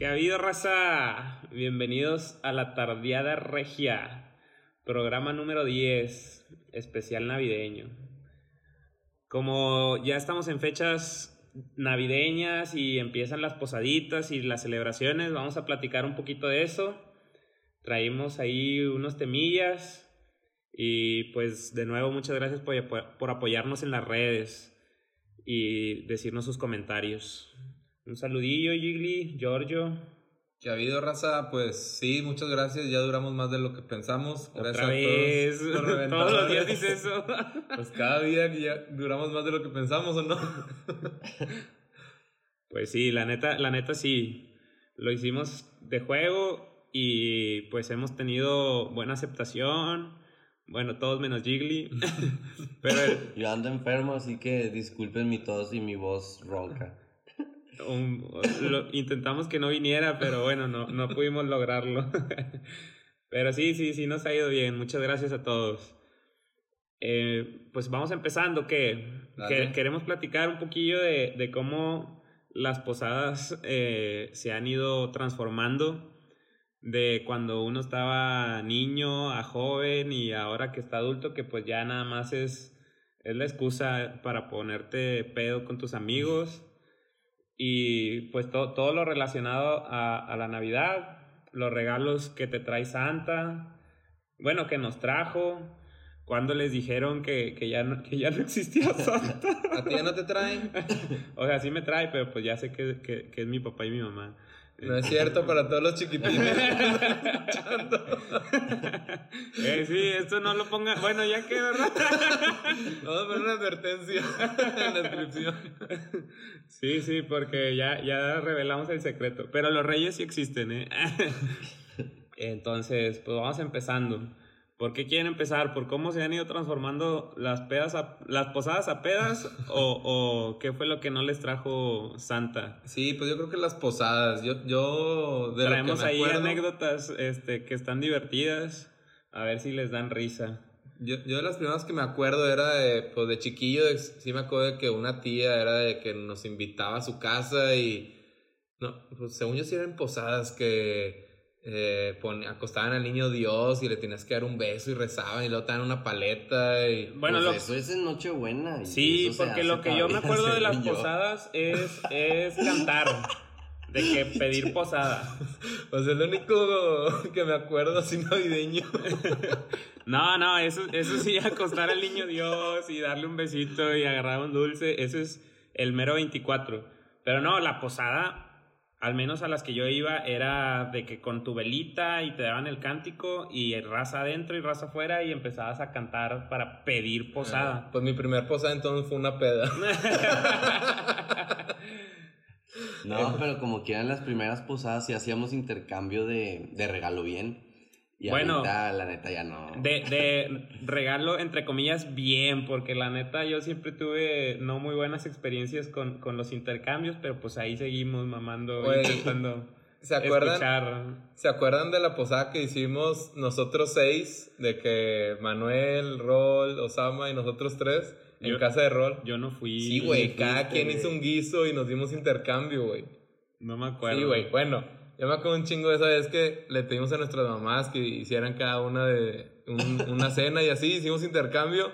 [0.00, 1.42] ¿Qué ha habido, raza?
[1.52, 4.34] Bienvenidos a la Tardeada Regia,
[4.86, 7.90] programa número 10, especial navideño.
[9.28, 11.38] Como ya estamos en fechas
[11.76, 16.96] navideñas y empiezan las posaditas y las celebraciones, vamos a platicar un poquito de eso.
[17.82, 20.10] Traímos ahí unos temillas
[20.72, 24.74] y pues de nuevo muchas gracias por, por apoyarnos en las redes
[25.44, 27.54] y decirnos sus comentarios.
[28.10, 29.96] Un saludillo, Gigli, Giorgio.
[30.60, 32.90] Que ha habido raza, pues sí, muchas gracias.
[32.90, 34.50] Ya duramos más de lo que pensamos.
[34.52, 35.60] Gracias Otra vez.
[36.10, 36.32] todos.
[36.32, 37.24] los días dice eso.
[37.76, 40.36] pues cada día que ya duramos más de lo que pensamos, ¿o no?
[42.68, 44.56] pues sí, la neta, la neta sí.
[44.96, 50.18] Lo hicimos de juego y pues hemos tenido buena aceptación.
[50.66, 51.90] Bueno, todos menos Jiggly.
[52.82, 56.96] Pero Yo ando enfermo, así que disculpen mi tos y mi voz ronca
[58.92, 62.10] intentamos que no viniera, pero bueno, no, no pudimos lograrlo.
[63.28, 64.76] pero sí, sí, sí, nos ha ido bien.
[64.76, 65.96] Muchas gracias a todos.
[67.00, 69.06] Eh, pues vamos empezando, que,
[69.74, 76.10] queremos platicar un poquillo de, de cómo las posadas eh, se han ido transformando
[76.82, 81.84] de cuando uno estaba niño a joven y ahora que está adulto, que pues ya
[81.84, 82.78] nada más es,
[83.22, 86.66] es la excusa para ponerte pedo con tus amigos
[87.62, 91.18] y pues todo lo relacionado a, a, la Navidad,
[91.52, 93.76] los regalos que te trae Santa,
[94.38, 95.60] bueno, que nos trajo,
[96.24, 99.60] cuando les dijeron que, que, ya, no, que ya no existía Santa.
[99.76, 100.70] ¿A ti ya no te traen?
[101.36, 103.84] o sea, sí me trae, pero pues ya sé que, que, que es mi papá
[103.84, 104.38] y mi mamá.
[104.82, 106.56] No es cierto para todos los chiquitines.
[109.58, 110.94] eh, sí, esto no lo ponga.
[110.96, 111.92] Bueno, ya que, ¿verdad?
[113.04, 114.22] Vamos a poner una advertencia
[114.76, 115.54] en la descripción.
[116.68, 119.48] Sí, sí, porque ya, ya revelamos el secreto.
[119.52, 120.88] Pero los reyes sí existen, ¿eh?
[122.36, 124.34] Entonces, pues vamos empezando.
[124.80, 125.74] ¿Por qué quieren empezar?
[125.74, 127.94] ¿Por cómo se han ido transformando las pedas
[128.26, 129.46] las posadas a pedas?
[129.68, 132.80] o, o, qué fue lo que no les trajo Santa?
[132.86, 134.42] Sí, pues yo creo que las posadas.
[134.42, 138.90] Yo, yo de Traemos ahí anécdotas este, que están divertidas.
[139.32, 140.62] A ver si les dan risa.
[140.98, 144.40] Yo, yo de las primeras que me acuerdo era de, pues de chiquillo, sí me
[144.40, 148.18] acuerdo de que una tía era de que nos invitaba a su casa y,
[148.80, 151.29] no, pues según yo sí eran posadas que
[151.62, 155.48] eh, acostaban al niño Dios y le tenías que dar un beso y rezaban y
[155.48, 157.10] luego te dan una paleta y...
[157.16, 158.84] Bueno, pues eso es en Nochebuena.
[158.86, 163.08] Sí, porque lo que yo me acuerdo de las posadas es, es cantar.
[163.88, 165.36] De que pedir posada.
[165.90, 168.84] Pues es lo único que me acuerdo así navideño.
[170.06, 174.40] No, no, eso, eso sí, acostar al niño Dios y darle un besito y agarrar
[174.40, 175.40] un dulce, eso es
[175.74, 176.84] el mero 24.
[177.22, 178.49] Pero no, la posada
[179.00, 182.42] al menos a las que yo iba, era de que con tu velita y te
[182.42, 187.32] daban el cántico y raza adentro y raza afuera y empezabas a cantar para pedir
[187.32, 187.88] posada.
[187.92, 189.70] pues mi primer posada entonces fue una peda.
[193.06, 197.69] no, pero como que eran las primeras posadas y hacíamos intercambio de, de regalo bien.
[198.22, 199.72] Y bueno, la neta ya no.
[199.78, 205.24] De, de regalo, entre comillas, bien, porque la neta yo siempre tuve no muy buenas
[205.24, 209.66] experiencias con, con los intercambios, pero pues ahí seguimos mamando, intentando
[210.02, 214.54] ¿se acuerdan, ¿Se acuerdan de la posada que hicimos nosotros seis?
[214.58, 219.18] De que Manuel, Rol, Osama y nosotros tres en casa de Rol.
[219.24, 219.80] Yo no fui.
[219.80, 223.06] Sí, güey, cada quien hizo un guiso y nos dimos intercambio, güey.
[223.60, 224.18] No me acuerdo.
[224.18, 224.84] Sí, güey, bueno.
[225.20, 227.98] Yo me acuerdo un chingo de esa vez que le pedimos a nuestras mamás que
[227.98, 229.62] hicieran cada una de
[230.08, 231.92] una cena y así hicimos intercambio.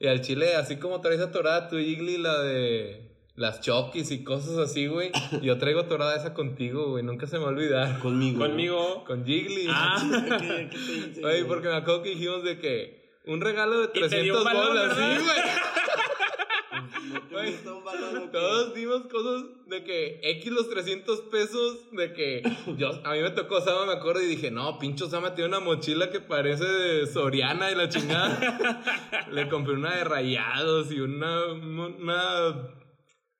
[0.00, 4.24] Y al chile, así como traes a Torada tu Igli, la de las chokis y
[4.24, 5.12] cosas así, güey.
[5.40, 7.04] Yo traigo torada esa contigo, güey.
[7.04, 8.00] Nunca se me va a olvidar.
[8.00, 8.40] Conmigo.
[8.40, 9.04] Conmigo.
[9.06, 9.66] Con Jiggly.
[9.70, 10.68] Ah.
[10.70, 15.24] ¿Qué, Oye, porque me acuerdo que dijimos de que un regalo de 300 bolas, sí,
[15.24, 15.38] güey.
[18.32, 22.42] todos dimos cosas de que X los 300 pesos, de que
[22.76, 25.60] yo, a mí me tocó Sama, me acuerdo, y dije, no, pincho Sama tiene una
[25.60, 29.26] mochila que parece de Soriana y la chingada.
[29.30, 32.70] Le compré una de rayados y una, una,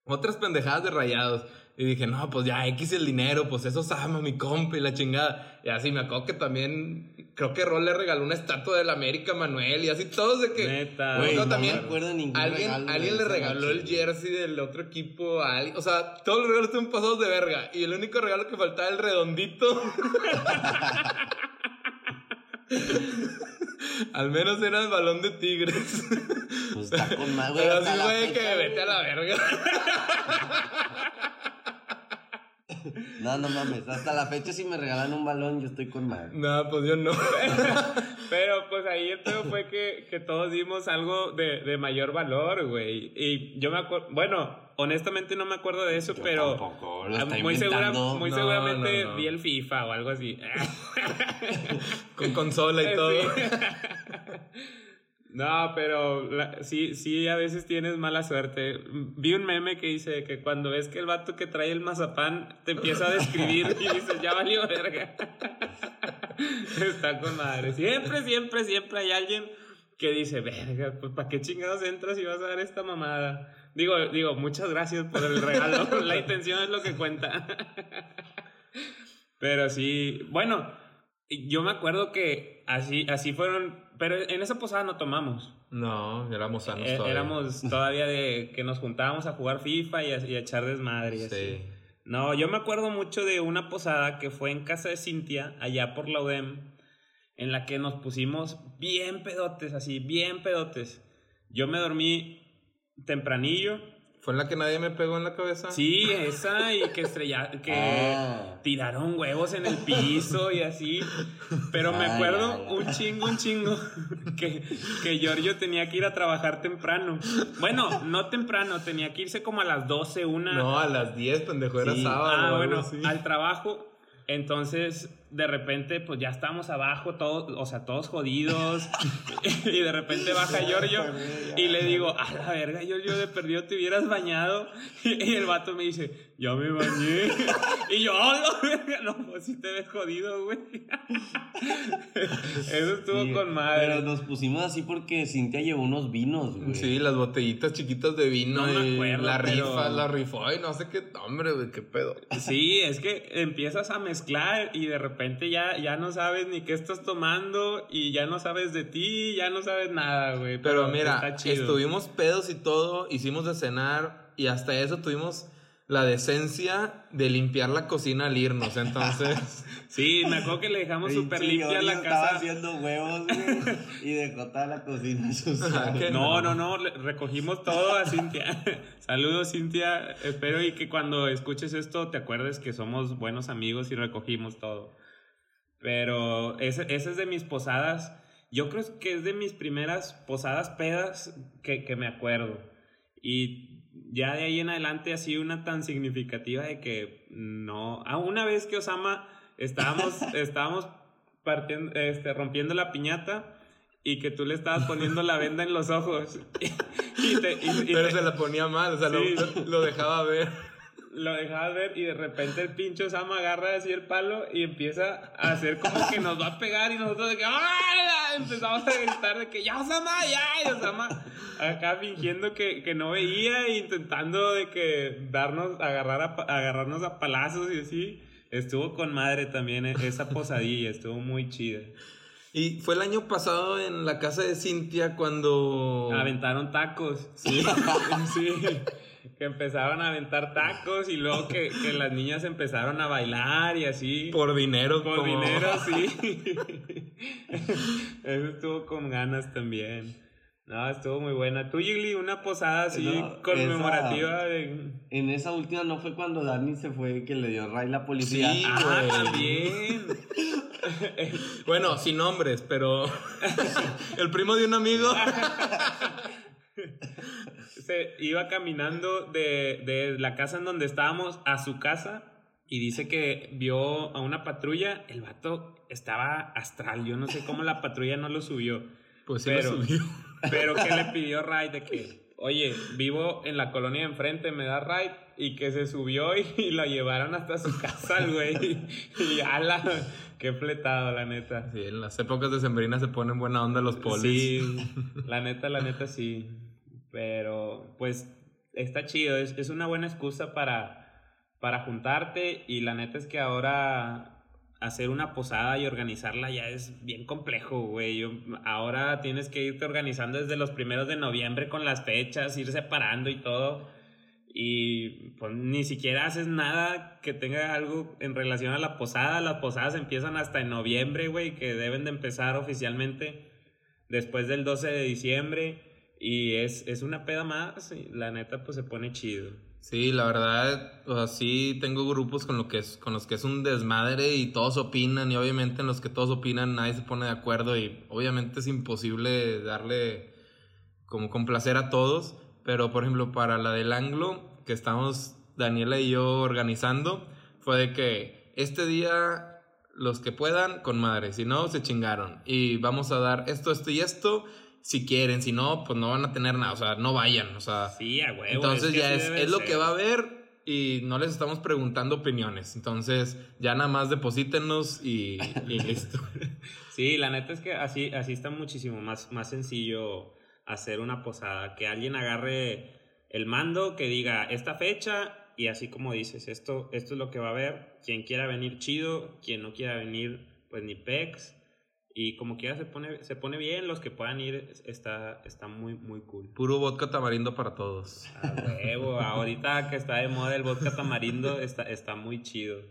[0.04, 1.42] otras pendejadas de rayados.
[1.76, 4.94] Y dije, no, pues ya X el dinero, pues eso Sama, mi compa y la
[4.94, 5.60] chingada.
[5.64, 9.34] Y así me acuerdo que también, creo que Rol le regaló una estatua del América
[9.34, 10.68] Manuel y así todos de que.
[10.68, 11.18] Neta.
[11.18, 11.80] no, también.
[12.34, 15.76] alguien, alguien le regaló el jersey del otro equipo a alguien.
[15.76, 17.70] O sea, todos los regalos están pasados de verga.
[17.74, 19.82] Y el único regalo que faltaba el redondito.
[24.12, 26.04] Al menos era el balón de tigres.
[26.72, 29.36] Pues está con más, Pero sí, güey, que vete a la verga.
[33.20, 33.86] No, no mames.
[33.88, 36.30] Hasta la fecha, si me regalan un balón, yo estoy con madre.
[36.32, 37.12] No, pues yo no.
[38.30, 42.66] Pero pues ahí el pedo fue que, que todos dimos algo de, de mayor valor,
[42.66, 43.12] güey.
[43.14, 47.36] Y yo me acuerdo, bueno, honestamente no me acuerdo de eso, pero tampoco, lo está
[47.38, 49.16] muy, segura, muy No, seguramente no, no.
[49.16, 50.38] vi el FIFA o algo así.
[52.16, 53.10] Con consola y todo.
[53.12, 53.40] Sí.
[55.34, 56.30] No, pero
[56.62, 58.78] sí, sí, a veces tienes mala suerte.
[59.16, 62.60] Vi un meme que dice que cuando ves que el vato que trae el mazapán
[62.64, 65.16] te empieza a describir y dices, ya valió verga.
[66.80, 67.72] Está con madre.
[67.72, 69.44] Siempre, siempre, siempre hay alguien
[69.98, 73.54] que dice, verga, pues ¿para qué chingados entras y vas a dar esta mamada?
[73.74, 76.00] Digo, digo, muchas gracias por el regalo.
[76.02, 77.46] La intención es lo que cuenta.
[79.38, 80.72] Pero sí, bueno,
[81.28, 85.52] yo me acuerdo que así, así fueron, pero en esa posada no tomamos.
[85.70, 87.12] No, éramos sanos Eh, todavía.
[87.12, 91.16] éramos todavía de que nos juntábamos a jugar FIFA y a, y a echar desmadre.
[91.16, 91.34] y así.
[91.34, 91.64] Sí.
[92.04, 95.94] No, yo me acuerdo mucho de una posada que fue en casa de Cintia, allá
[95.94, 96.74] por la UDEM,
[97.36, 101.02] en la que nos pusimos bien pedotes, así, bien pedotes.
[101.48, 102.42] Yo me dormí
[103.06, 103.80] tempranillo.
[104.24, 105.70] ¿Fue en la que nadie me pegó en la cabeza?
[105.70, 107.72] Sí, esa, y que estrella, que
[108.16, 108.54] Ah.
[108.62, 111.00] tiraron huevos en el piso y así.
[111.72, 112.74] Pero me acuerdo ay, ay.
[112.76, 113.76] un chingo, un chingo,
[114.38, 114.62] que,
[115.02, 117.18] que Giorgio tenía que ir a trabajar temprano.
[117.60, 120.54] Bueno, no temprano, tenía que irse como a las 12, una.
[120.54, 122.02] No, a las 10, pendejo, era Sí.
[122.02, 122.34] sábado.
[122.54, 123.02] Ah, bueno, así.
[123.04, 123.86] al trabajo.
[124.26, 128.88] Entonces, de repente, pues ya estábamos abajo, todos, o sea, todos jodidos.
[129.64, 131.04] y de repente baja Giorgio
[131.56, 134.68] y le digo, a la verga, Giorgio, de perdido te hubieras bañado.
[135.04, 137.28] Y el vato me dice, ya me bañé.
[137.90, 138.34] y yo, oh,
[139.04, 140.58] no, pues sí te ves jodido, güey.
[142.14, 143.86] Eso estuvo Sí, con madre.
[143.88, 146.74] Pero nos pusimos así porque Cintia llevó unos vinos, güey.
[146.74, 150.58] Sí, las botellitas chiquitas de vino No me acuerdo, la pero- rifa, la rifó y
[150.58, 152.16] no sé qué, hombre, güey, qué pedo.
[152.38, 156.72] Sí, es que empiezas a mezclar y de repente ya, ya no sabes ni qué
[156.74, 160.60] estás tomando y ya no sabes de ti, ya no sabes nada, güey.
[160.60, 161.54] Pero mira, está chido.
[161.62, 165.46] estuvimos pedos y todo, hicimos de cenar y hasta eso tuvimos
[165.86, 169.64] la decencia de limpiar la cocina al irnos, entonces...
[169.94, 172.36] Sí, me acuerdo que le dejamos súper limpia la Estaba casa.
[172.36, 173.76] haciendo huevos, güey.
[174.02, 175.92] y dejó toda la cocina sucia.
[175.98, 176.10] ¿Qué?
[176.10, 178.60] No, no, no, recogimos todo a Cintia.
[178.98, 180.10] Saludos, Cintia.
[180.24, 184.96] Espero y que cuando escuches esto te acuerdes que somos buenos amigos y recogimos todo.
[185.78, 188.20] Pero ese, esa es de mis posadas.
[188.50, 192.58] Yo creo que es de mis primeras posadas pedas que, que me acuerdo.
[193.22, 193.73] Y
[194.14, 198.02] ya de ahí en adelante así una tan significativa de que no.
[198.06, 199.28] Ah, una vez que Osama
[199.58, 200.86] estábamos, estábamos
[201.42, 203.58] partiendo, este, rompiendo la piñata
[204.02, 206.38] y que tú le estabas poniendo la venda en los ojos.
[207.16, 209.34] Y, te- y- y Pero te- se la ponía mal, o sea, lo- Sí.
[209.54, 210.48] lo, lo dejaba ver.
[211.14, 215.32] Lo dejabas ver y de repente el pincho Osama agarra así el palo y empieza
[215.36, 218.34] a hacer como que nos va a pegar y nosotros de que ¡Ah!
[218.36, 221.24] empezamos a gritar de que ya Osama, ya, Osama
[221.58, 227.18] acá fingiendo que, que no veía e intentando de que darnos, agarrar a, agarrarnos a
[227.18, 228.22] palazos y así.
[228.50, 231.80] Estuvo con madre también e- esa posadilla, estuvo muy chida.
[232.52, 236.10] Y fue el año pasado en la casa de Cintia cuando...
[236.14, 237.28] Aventaron tacos.
[237.34, 237.64] Sí.
[238.34, 238.48] sí.
[239.38, 243.86] Que empezaron a aventar tacos y luego que, que las niñas empezaron a bailar y
[243.86, 244.30] así.
[244.32, 245.02] Por dinero.
[245.02, 246.54] Por como- dinero, sí.
[248.24, 250.22] Eso estuvo con ganas también.
[250.66, 251.70] No, estuvo muy buena.
[251.70, 254.94] Tú, Gigli, una posada así No, conmemorativa de...
[255.10, 258.50] En esa última no fue cuando Dani se fue que le dio ray la policía.
[258.50, 258.64] Sí.
[258.66, 260.06] Ah, también.
[261.66, 263.04] Bueno, sin nombres, pero...
[264.16, 265.14] el primo de un amigo...
[267.84, 272.22] Se iba caminando de, de la casa en donde estábamos a su casa
[272.66, 275.04] y dice que vio a una patrulla.
[275.08, 277.04] El vato estaba astral.
[277.04, 278.82] Yo no sé cómo la patrulla no lo subió.
[279.26, 280.00] Pues sí Pero- lo subió.
[280.50, 284.64] Pero que le pidió ride de que, oye, vivo en la colonia de enfrente, me
[284.64, 285.14] da ride.
[285.36, 288.78] Y que se subió y, y lo llevaron hasta su casa, el güey.
[289.18, 289.82] Y ala,
[290.38, 291.70] qué fletado, la neta.
[291.72, 294.22] Sí, en las épocas de sembrina se ponen buena onda los polis.
[294.22, 294.90] Sí,
[295.26, 296.48] la neta, la neta sí.
[297.14, 298.28] Pero, pues,
[298.72, 299.36] está chido.
[299.38, 301.22] Es, es una buena excusa para,
[301.60, 302.64] para juntarte.
[302.66, 304.42] Y la neta es que ahora
[304.80, 308.18] hacer una posada y organizarla ya es bien complejo, güey.
[308.18, 308.32] Yo-
[308.64, 313.30] Ahora tienes que irte organizando desde los primeros de noviembre con las fechas, ir separando
[313.30, 313.88] y todo.
[314.52, 319.40] Y pues ni siquiera haces nada que tenga algo en relación a la posada.
[319.40, 323.52] Las posadas empiezan hasta en noviembre, güey, que deben de empezar oficialmente
[324.08, 325.93] después del 12 de diciembre.
[326.26, 329.50] Y es, es una peda más, y la neta pues se pone chido.
[329.80, 333.34] Sí, la verdad, o sea, sí tengo grupos con, lo que es, con los que
[333.34, 337.02] es un desmadre y todos opinan y obviamente en los que todos opinan nadie se
[337.02, 340.32] pone de acuerdo y obviamente es imposible darle
[341.04, 346.08] como complacer a todos, pero por ejemplo para la del anglo que estamos Daniela y
[346.08, 347.28] yo organizando
[347.60, 349.60] fue de que este día
[349.94, 353.90] los que puedan con madre, si no se chingaron y vamos a dar esto, esto
[353.90, 354.46] y esto
[354.84, 357.60] si quieren, si no, pues no van a tener nada, o sea, no vayan, o
[357.60, 357.88] sea.
[357.88, 358.44] Sí, a huevo.
[358.44, 362.76] Entonces ya es, es lo que va a haber y no les estamos preguntando opiniones.
[362.76, 366.18] Entonces ya nada más deposítenos y, listo.
[366.90, 370.34] sí, la neta es que así, así está muchísimo más, más sencillo
[370.66, 373.00] hacer una posada, que alguien agarre
[373.30, 377.38] el mando, que diga esta fecha y así como dices, esto, esto es lo que
[377.38, 381.54] va a haber, quien quiera venir chido, quien no quiera venir, pues ni pex
[382.16, 385.94] y como quiera se pone, se pone bien, los que puedan ir está, está muy,
[385.94, 386.48] muy cool.
[386.54, 388.26] Puro vodka tamarindo para todos.
[388.40, 388.54] A
[388.84, 392.82] huevo, ahorita que está de moda el vodka tamarindo está, está muy chido.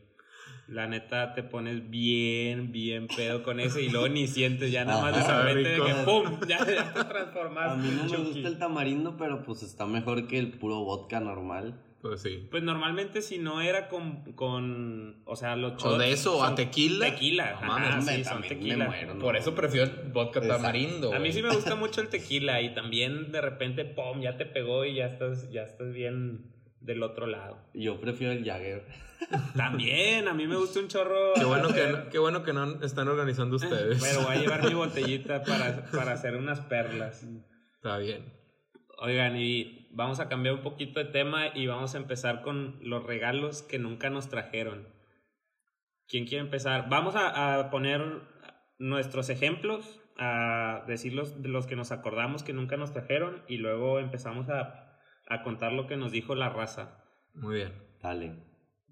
[0.67, 5.01] La neta te pones bien, bien pedo con ese y luego ni sientes ya nada
[5.01, 6.39] más de repente de que ¡pum!
[6.47, 7.71] Ya, ya te transformaste.
[7.71, 11.21] A mí no me gusta el tamarindo, pero pues está mejor que el puro vodka
[11.21, 11.81] normal.
[12.03, 12.49] Pues sí.
[12.51, 15.85] Pues normalmente si no era con, con o sea, los shots.
[15.85, 17.05] O de eso, a tequila.
[17.05, 18.87] Tequila, no, sí, son tequila.
[18.87, 21.13] Muero, Por eso prefiero vodka tamarindo.
[21.13, 24.45] A mí sí me gusta mucho el tequila y también de repente, pum, ya te
[24.45, 27.57] pegó y ya estás, ya estás bien del otro lado.
[27.73, 28.85] Yo prefiero el Jagger.
[29.55, 31.35] También, a mí me gusta un chorro.
[31.35, 34.03] Qué bueno que, no, qué bueno que no están organizando ustedes.
[34.03, 37.25] Pero voy a llevar mi botellita para, para hacer unas perlas.
[37.75, 38.25] Está bien.
[38.97, 43.03] Oigan, y vamos a cambiar un poquito de tema y vamos a empezar con los
[43.03, 44.87] regalos que nunca nos trajeron.
[46.07, 46.89] ¿Quién quiere empezar?
[46.89, 48.01] Vamos a, poner
[48.77, 53.99] nuestros ejemplos, a decir los, los que nos acordamos que nunca nos trajeron y luego
[53.99, 57.03] empezamos a, a contar lo que nos dijo la raza.
[57.33, 57.73] Muy bien.
[58.01, 58.43] Dale.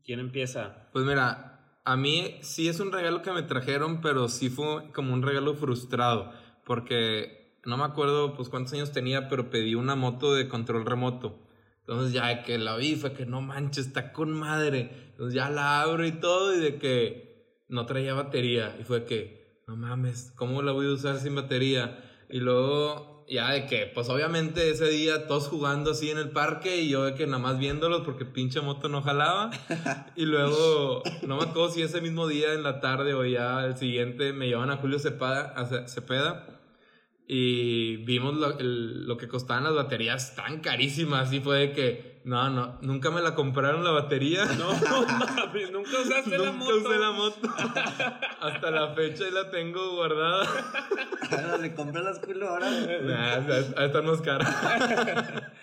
[0.04, 0.90] ¿Quién empieza?
[0.94, 5.14] Pues mira, a mí sí es un regalo que me trajeron, pero sí fue como
[5.14, 6.32] un regalo frustrado,
[6.66, 11.40] porque no me acuerdo pues cuántos años tenía, pero pedí una moto de control remoto.
[11.82, 15.10] Entonces ya que la vi fue que no manches, está con madre.
[15.12, 18.76] Entonces ya la abro y todo y de que no traía batería.
[18.80, 22.04] Y fue que, no mames, ¿cómo la voy a usar sin batería?
[22.30, 26.82] Y luego ya de que, pues obviamente ese día todos jugando así en el parque
[26.82, 29.52] y yo de que nada más viéndolos porque pinche moto no jalaba.
[30.16, 33.78] y luego, no me acuerdo si ese mismo día en la tarde o ya el
[33.78, 36.61] siguiente me llevan a Julio Cepeda, a Cepeda
[37.28, 42.50] y vimos lo, lo, que costaban las baterías tan carísimas y fue de que no,
[42.50, 44.46] no, nunca me la compraron la batería.
[44.46, 44.74] No,
[45.38, 46.74] mames, nunca usaste la moto.
[46.74, 47.50] Nunca usé la moto.
[48.42, 50.46] Hasta la fecha y la tengo guardada.
[51.62, 52.70] ¿Le compré las culo ahora?
[52.70, 53.38] Nah,
[53.86, 55.54] esta no es cara.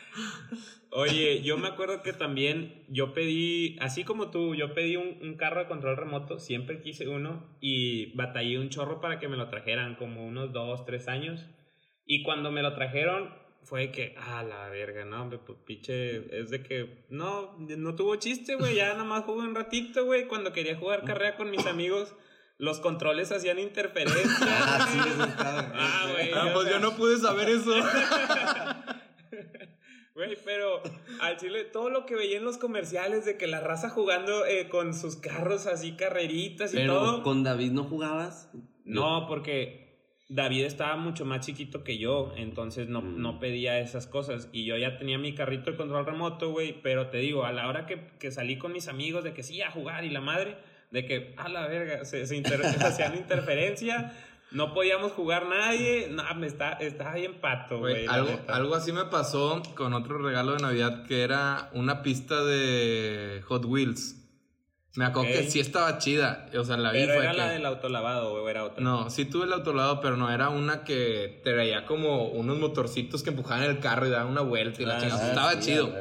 [0.90, 5.36] Oye, yo me acuerdo que también yo pedí, así como tú, yo pedí un, un,
[5.36, 9.50] carro de control remoto, siempre quise uno y batallé un chorro para que me lo
[9.50, 11.44] trajeran, como unos dos, tres años.
[12.06, 16.62] Y cuando me lo trajeron, fue que, ah, la verga, no, pues pinche, es de
[16.62, 20.76] que, no, no tuvo chiste, güey, ya nada más jugué un ratito, güey, cuando quería
[20.76, 22.14] jugar carrera con mis amigos.
[22.56, 24.20] Los controles hacían interferencia.
[24.40, 24.98] ah, sí,
[25.38, 26.30] Ah, güey.
[26.34, 27.70] Ah, pues yo no pude saber eso.
[30.18, 30.82] Güey, pero
[31.20, 34.68] al chile, todo lo que veía en los comerciales de que la raza jugando eh,
[34.68, 37.22] con sus carros así, carreritas y todo.
[37.22, 38.50] ¿Con David no jugabas?
[38.84, 43.22] No, porque David estaba mucho más chiquito que yo, entonces no, mm.
[43.22, 44.48] no pedía esas cosas.
[44.50, 47.68] Y yo ya tenía mi carrito de control remoto, güey, pero te digo, a la
[47.68, 50.56] hora que, que, salí con mis amigos de que sí, a jugar y la madre,
[50.90, 52.42] de que, a la verga, se, se
[52.80, 54.12] hacían interferencia
[54.50, 56.08] no podíamos jugar nadie.
[56.10, 58.06] No, me está, estaba bien pato, güey.
[58.06, 63.42] Algo, algo así me pasó con otro regalo de Navidad que era una pista de
[63.46, 64.16] Hot Wheels.
[64.94, 66.46] Me acuerdo que sí estaba chida.
[66.58, 67.00] O sea, la vi.
[67.00, 68.82] Pero era la del autolavado, güey, era otra.
[68.82, 73.30] No, sí tuve el autolavado, pero no, era una que traía como unos motorcitos que
[73.30, 75.28] empujaban el carro y daban una vuelta y la ah, chingada.
[75.28, 75.92] estaba chido.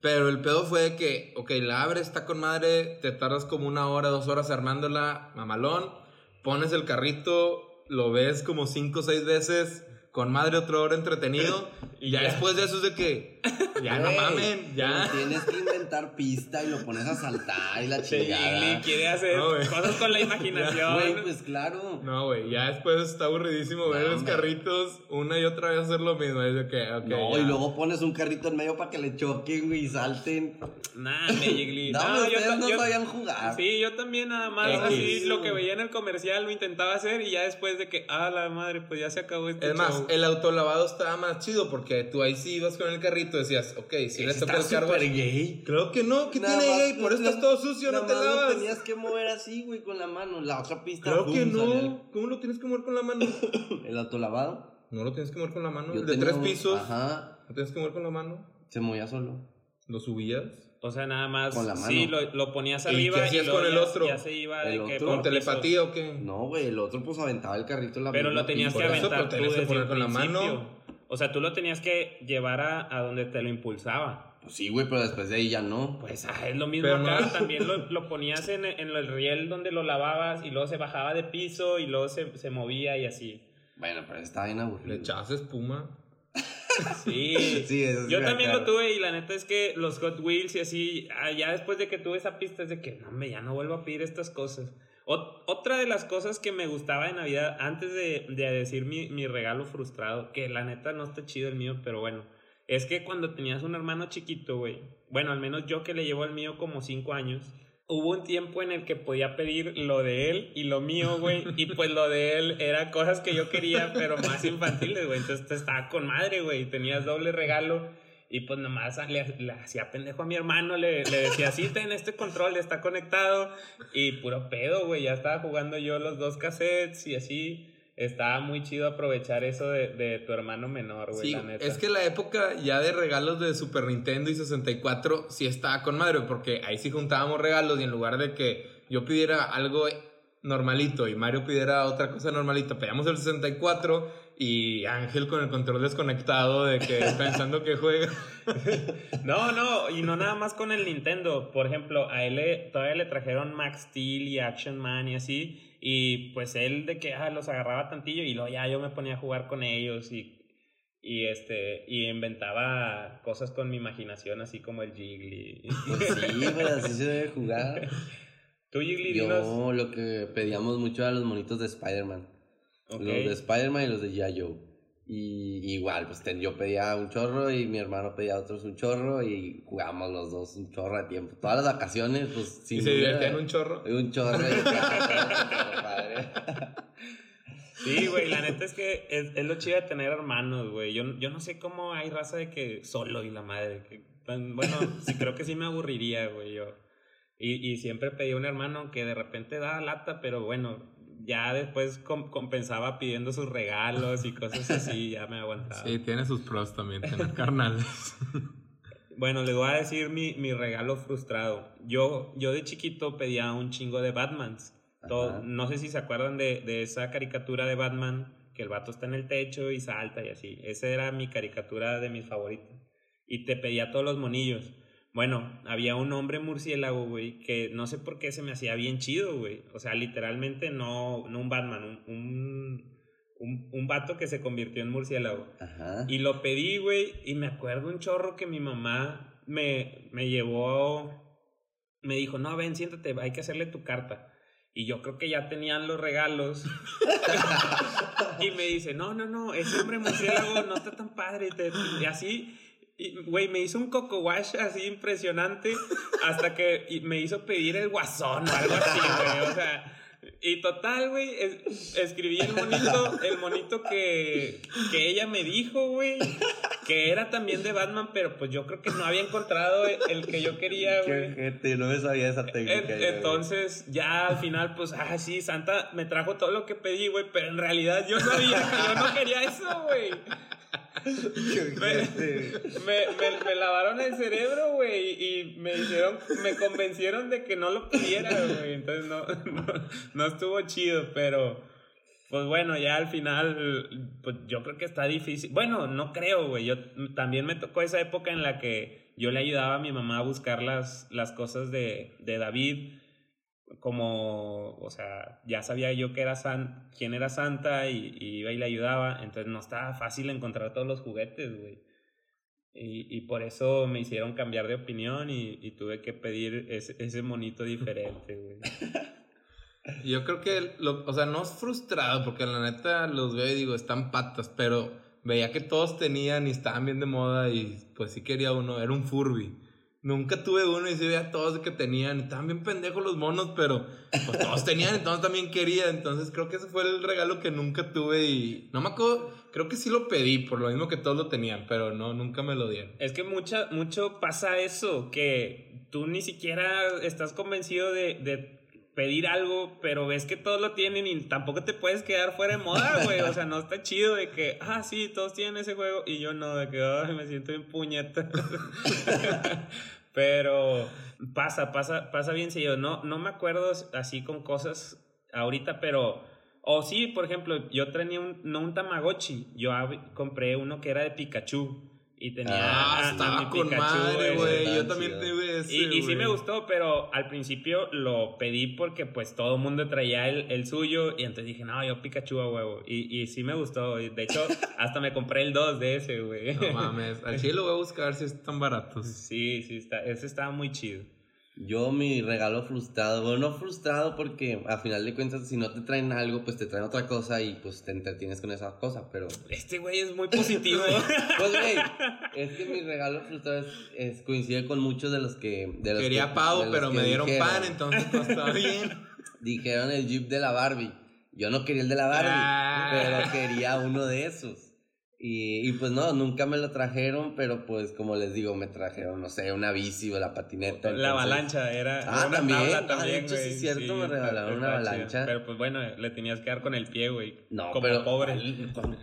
[0.00, 3.88] Pero el pedo fue que, ok, la abres, está con madre, te tardas como una
[3.88, 6.05] hora, dos horas armándola, mamalón
[6.46, 11.68] pones el carrito, lo ves como cinco o seis veces, con madre otra hora entretenido,
[12.00, 13.35] y ya, después de eso es de que,
[13.82, 15.08] Ya no mamen, ya.
[15.12, 18.80] Tienes que inventar pista y lo pones a saltar y la chingada.
[18.80, 20.94] quiere hacer cosas con la imaginación.
[20.94, 22.00] Güey, pues claro.
[22.02, 26.16] No, güey, ya después está aburridísimo ver los carritos una y otra vez hacer lo
[26.16, 26.42] mismo.
[26.42, 29.68] Es que, okay, no, y luego pones un carrito en medio para que le choquen,
[29.68, 30.58] güey, y salten.
[30.94, 31.92] Nah, Jiggly.
[31.92, 33.54] no, no, ustedes no sabían jugar.
[33.56, 37.20] Sí, yo también nada más así lo que veía en el comercial lo intentaba hacer
[37.20, 40.04] y ya después de que, ah, la madre, pues ya se acabó este Es más,
[40.08, 43.74] el autolavado estaba más chido porque tú ahí sí ibas con el carrito y decías,
[43.76, 44.92] ok, si le toca el cargo.
[44.92, 45.62] gay.
[45.64, 48.54] Creo que no, que tiene gay, por eso estás todo sucio, no te lavas.
[48.54, 50.40] Lo tenías que mover así, güey, con la mano.
[50.40, 51.10] La otra pista.
[51.10, 52.10] Creo que no.
[52.12, 53.26] ¿Cómo lo tienes que mover con la mano?
[53.86, 54.76] ¿El autolavado?
[54.90, 55.92] No lo tienes que mover con la mano.
[55.92, 56.80] el de tres pisos.
[56.80, 57.38] Ajá.
[57.48, 58.46] ¿Lo tienes que mover con la mano?
[58.68, 59.40] Se movía solo.
[59.88, 60.66] ¿Lo subías?
[60.80, 61.54] O sea, nada más.
[61.54, 61.86] Con la mano.
[61.86, 63.18] Sí, lo, lo ponías arriba.
[63.18, 64.06] ¿Y qué hacías con el otro?
[64.06, 66.14] Ya se iba de que ¿Con telepatía o qué?
[66.14, 69.28] No, güey, el otro pues aventaba el carrito en la Pero lo tenías que aventar
[69.28, 70.75] tú desde poner con la mano.
[71.08, 74.36] O sea, tú lo tenías que llevar a, a donde te lo impulsaba.
[74.42, 75.98] Pues sí, güey, pero después de ahí ya no.
[75.98, 77.30] Pues ah, es lo mismo acá.
[77.32, 81.14] También lo, lo, ponías en, en el riel donde lo lavabas y luego se bajaba
[81.14, 83.42] de piso y luego se, se movía y así.
[83.76, 84.88] Bueno, pero estaba bien aburrido.
[84.88, 85.90] Le echabas espuma.
[87.04, 90.60] Sí, sí yo también lo tuve y la neta es que los Hot Wheels y
[90.60, 93.40] así, ah, ya después de que tuve esa pista es de que no, me ya
[93.40, 94.70] no vuelvo a pedir estas cosas.
[95.06, 99.26] Otra de las cosas que me gustaba de Navidad, antes de, de decir mi, mi,
[99.26, 102.24] regalo frustrado, que la neta no está chido el mío, pero bueno,
[102.66, 106.24] es que cuando tenías un hermano chiquito, güey, bueno, al menos yo que le llevo
[106.24, 107.42] al mío como 5 años,
[107.88, 111.44] hubo un tiempo en el que podía pedir lo de él y lo mío, güey.
[111.56, 115.20] Y pues lo de él era cosas que yo quería, pero más infantiles, güey.
[115.20, 116.66] Entonces estaba con madre, güey.
[116.66, 117.88] Tenías doble regalo.
[118.28, 121.92] Y pues nomás le, le hacía pendejo a mi hermano, le, le decía, sí, ten
[121.92, 123.50] este control, está conectado.
[123.92, 125.04] Y puro pedo, güey.
[125.04, 129.88] Ya estaba jugando yo los dos cassettes y así estaba muy chido aprovechar eso de,
[129.88, 131.64] de tu hermano menor, güey, la neta.
[131.64, 135.96] Es que la época ya de regalos de Super Nintendo y 64 sí estaba con
[135.96, 139.86] madre, porque ahí sí juntábamos regalos y en lugar de que yo pidiera algo
[140.42, 145.80] normalito y Mario pidiera otra cosa normalita, pedíamos el 64 y Ángel con el control
[145.82, 148.12] desconectado de que pensando que juega.
[149.24, 151.50] no, no, y no nada más con el Nintendo.
[151.52, 155.78] Por ejemplo, a él todavía le trajeron Max Steel y Action Man y así.
[155.80, 159.14] Y pues él de que ah, los agarraba tantillo y luego ya yo me ponía
[159.14, 160.38] a jugar con ellos y,
[161.00, 165.62] y este y inventaba cosas con mi imaginación así como el Jiggly.
[165.86, 167.88] Pues sí, pues así se debe jugar.
[168.70, 169.14] ¿Tú Jiggly?
[169.14, 172.35] Yo lo que pedíamos mucho era los monitos de Spider-Man.
[172.88, 174.66] Los de Spider-Man y los de G.I.
[175.08, 179.62] Y igual, pues yo pedía un chorro y mi hermano pedía otros un chorro y
[179.64, 181.36] jugábamos los dos un chorro de tiempo.
[181.36, 183.84] Todas las vacaciones, pues sin ¿Y se divertían un chorro?
[183.86, 184.38] Un chorro.
[187.84, 190.92] sí, güey, la neta es que es, es, lo chido de tener hermanos, güey.
[190.92, 193.84] Yo, yo no sé cómo hay raza de que solo y la madre.
[193.88, 196.74] Que, bueno, sí, creo que sí me aburriría, güey, yo.
[197.38, 200.95] Y, y siempre pedí un hermano que de repente da lata, pero bueno,
[201.26, 205.82] ya después compensaba pidiendo sus regalos y cosas así, ya me aguantaba.
[205.82, 207.84] Sí, tiene sus pros también, tener carnales.
[209.16, 211.68] bueno, les voy a decir mi, mi regalo frustrado.
[211.84, 214.72] Yo, yo de chiquito pedía un chingo de Batmans.
[215.08, 218.90] Todo, no sé si se acuerdan de, de esa caricatura de Batman, que el vato
[218.90, 220.60] está en el techo y salta y así.
[220.64, 222.76] Esa era mi caricatura de mis favoritos.
[223.26, 224.72] Y te pedía todos los monillos.
[225.16, 228.98] Bueno, había un hombre murciélago, güey, que no sé por qué se me hacía bien
[228.98, 229.62] chido, güey.
[229.72, 232.84] O sea, literalmente no, no un Batman, un,
[233.40, 235.46] un, un, vato que se convirtió en murciélago.
[235.58, 236.04] Ajá.
[236.06, 241.10] Y lo pedí, güey, y me acuerdo un chorro que mi mamá me, me llevó,
[242.02, 244.30] me dijo, no, ven, siéntate, hay que hacerle tu carta.
[244.74, 246.66] Y yo creo que ya tenían los regalos.
[248.40, 251.48] y me dice, no, no, no, ese hombre murciélago no está tan padre.
[252.02, 252.54] y así
[253.26, 255.72] güey, me hizo un coco wash así impresionante
[256.24, 259.50] hasta que me hizo pedir el guasón o algo así, güey.
[259.50, 259.92] O sea,
[260.40, 261.36] y total, güey,
[261.96, 266.18] escribí el monito, el monito que, que ella me dijo, güey,
[266.86, 270.40] que era también de Batman, pero pues yo creo que no había encontrado el que
[270.42, 271.34] yo quería, güey.
[271.34, 272.94] Qué gente, no me sabía esa técnica.
[273.08, 277.26] entonces, ya al final, pues, ah, sí, Santa me trajo todo lo que pedí, güey,
[277.32, 280.10] pero en realidad yo sabía que yo no quería eso, güey
[281.04, 282.08] me,
[282.86, 287.88] me, me, lavaron el cerebro, güey, y me hicieron, me convencieron de que no lo
[287.88, 288.74] pidiera, güey.
[288.74, 289.24] Entonces no,
[290.14, 291.62] no, estuvo chido, pero
[292.30, 295.50] pues bueno, ya al final, pues yo creo que está difícil.
[295.52, 296.64] Bueno, no creo, güey.
[296.64, 296.76] Yo
[297.14, 300.22] también me tocó esa época en la que yo le ayudaba a mi mamá a
[300.22, 302.98] buscar las, las cosas de, de David
[303.80, 308.58] como, o sea, ya sabía yo que era San, quién era Santa y, iba y
[308.58, 311.82] le ayudaba, entonces no estaba fácil encontrar todos los juguetes, güey.
[312.74, 316.94] Y, y, por eso me hicieron cambiar de opinión y, y tuve que pedir ese,
[316.98, 318.58] ese monito diferente, güey.
[320.04, 323.54] Yo creo que, lo, o sea, no es frustrado, porque la neta los veo y
[323.54, 324.92] digo, están patas, pero
[325.24, 328.92] veía que todos tenían y estaban bien de moda y pues sí quería uno, era
[328.92, 329.56] un Furby.
[330.06, 332.20] Nunca tuve uno y sí veía todos que tenían.
[332.20, 335.88] Estaban bien pendejos los monos, pero pues todos tenían, entonces también quería.
[335.90, 339.68] Entonces creo que ese fue el regalo que nunca tuve y no me acuerdo, creo
[339.68, 342.54] que sí lo pedí, por lo mismo que todos lo tenían, pero no, nunca me
[342.54, 342.92] lo dieron.
[343.00, 348.56] Es que mucha, mucho pasa eso, que tú ni siquiera estás convencido de, de
[348.96, 352.64] pedir algo, pero ves que todos lo tienen y tampoco te puedes quedar fuera de
[352.64, 353.20] moda, güey.
[353.20, 356.32] O sea, no está chido de que, ah, sí, todos tienen ese juego y yo
[356.32, 358.30] no, de que, ay, me siento bien puñeta.
[360.16, 360.88] pero
[361.34, 364.98] pasa, pasa, pasa bien yo no, no me acuerdo así con cosas
[365.34, 366.24] ahorita, pero...
[366.68, 369.72] O sí, por ejemplo, yo tenía un, no un Tamagotchi, yo
[370.14, 371.95] compré uno que era de Pikachu.
[372.18, 374.64] Y tenía ah, estaba con madre, güey.
[374.64, 379.04] Yo también tuve ese, Y, y sí me gustó, pero al principio lo pedí porque
[379.04, 382.50] pues todo el mundo traía el, el suyo y entonces dije, no, yo Pikachu a
[382.50, 382.82] huevo.
[382.86, 383.96] Y, y sí me gustó.
[383.96, 384.46] De hecho,
[384.78, 386.54] hasta me compré el 2 de ese, güey.
[386.54, 389.06] No mames, al chile lo voy a buscar si están baratos.
[389.06, 391.04] Sí, sí, está, ese estaba muy chido.
[391.58, 395.80] Yo mi regalo frustrado, bueno, no frustrado porque a final de cuentas si no te
[395.80, 399.26] traen algo, pues te traen otra cosa y pues te entretienes con esa cosa, pero...
[399.48, 400.82] Este güey es muy positivo.
[401.38, 401.76] pues güey,
[402.34, 403.64] es que mi regalo frustrado
[403.96, 405.78] es, coincide con muchos de los que...
[405.78, 409.06] De los Quería pavo, pero me dieron pan, entonces pues está bien.
[409.40, 410.92] Dijeron el jeep de la Barbie.
[411.32, 412.90] Yo no quería el de la Barbie, ah.
[412.92, 414.65] pero quería uno de esos.
[415.18, 419.18] Y, y, pues no, nunca me lo trajeron, pero pues como les digo, me trajeron,
[419.18, 420.90] no sé, una bici o la patineta.
[420.90, 422.00] La avalancha era.
[422.06, 422.70] Ah, también.
[422.86, 423.00] también.
[423.00, 425.24] Ah, de hecho, sí es cierto, me regalaron una avalancha.
[425.24, 427.46] Pero pues bueno, le tenías que dar con el pie, güey.
[427.48, 428.04] No, como pero.
[428.04, 428.34] pobre.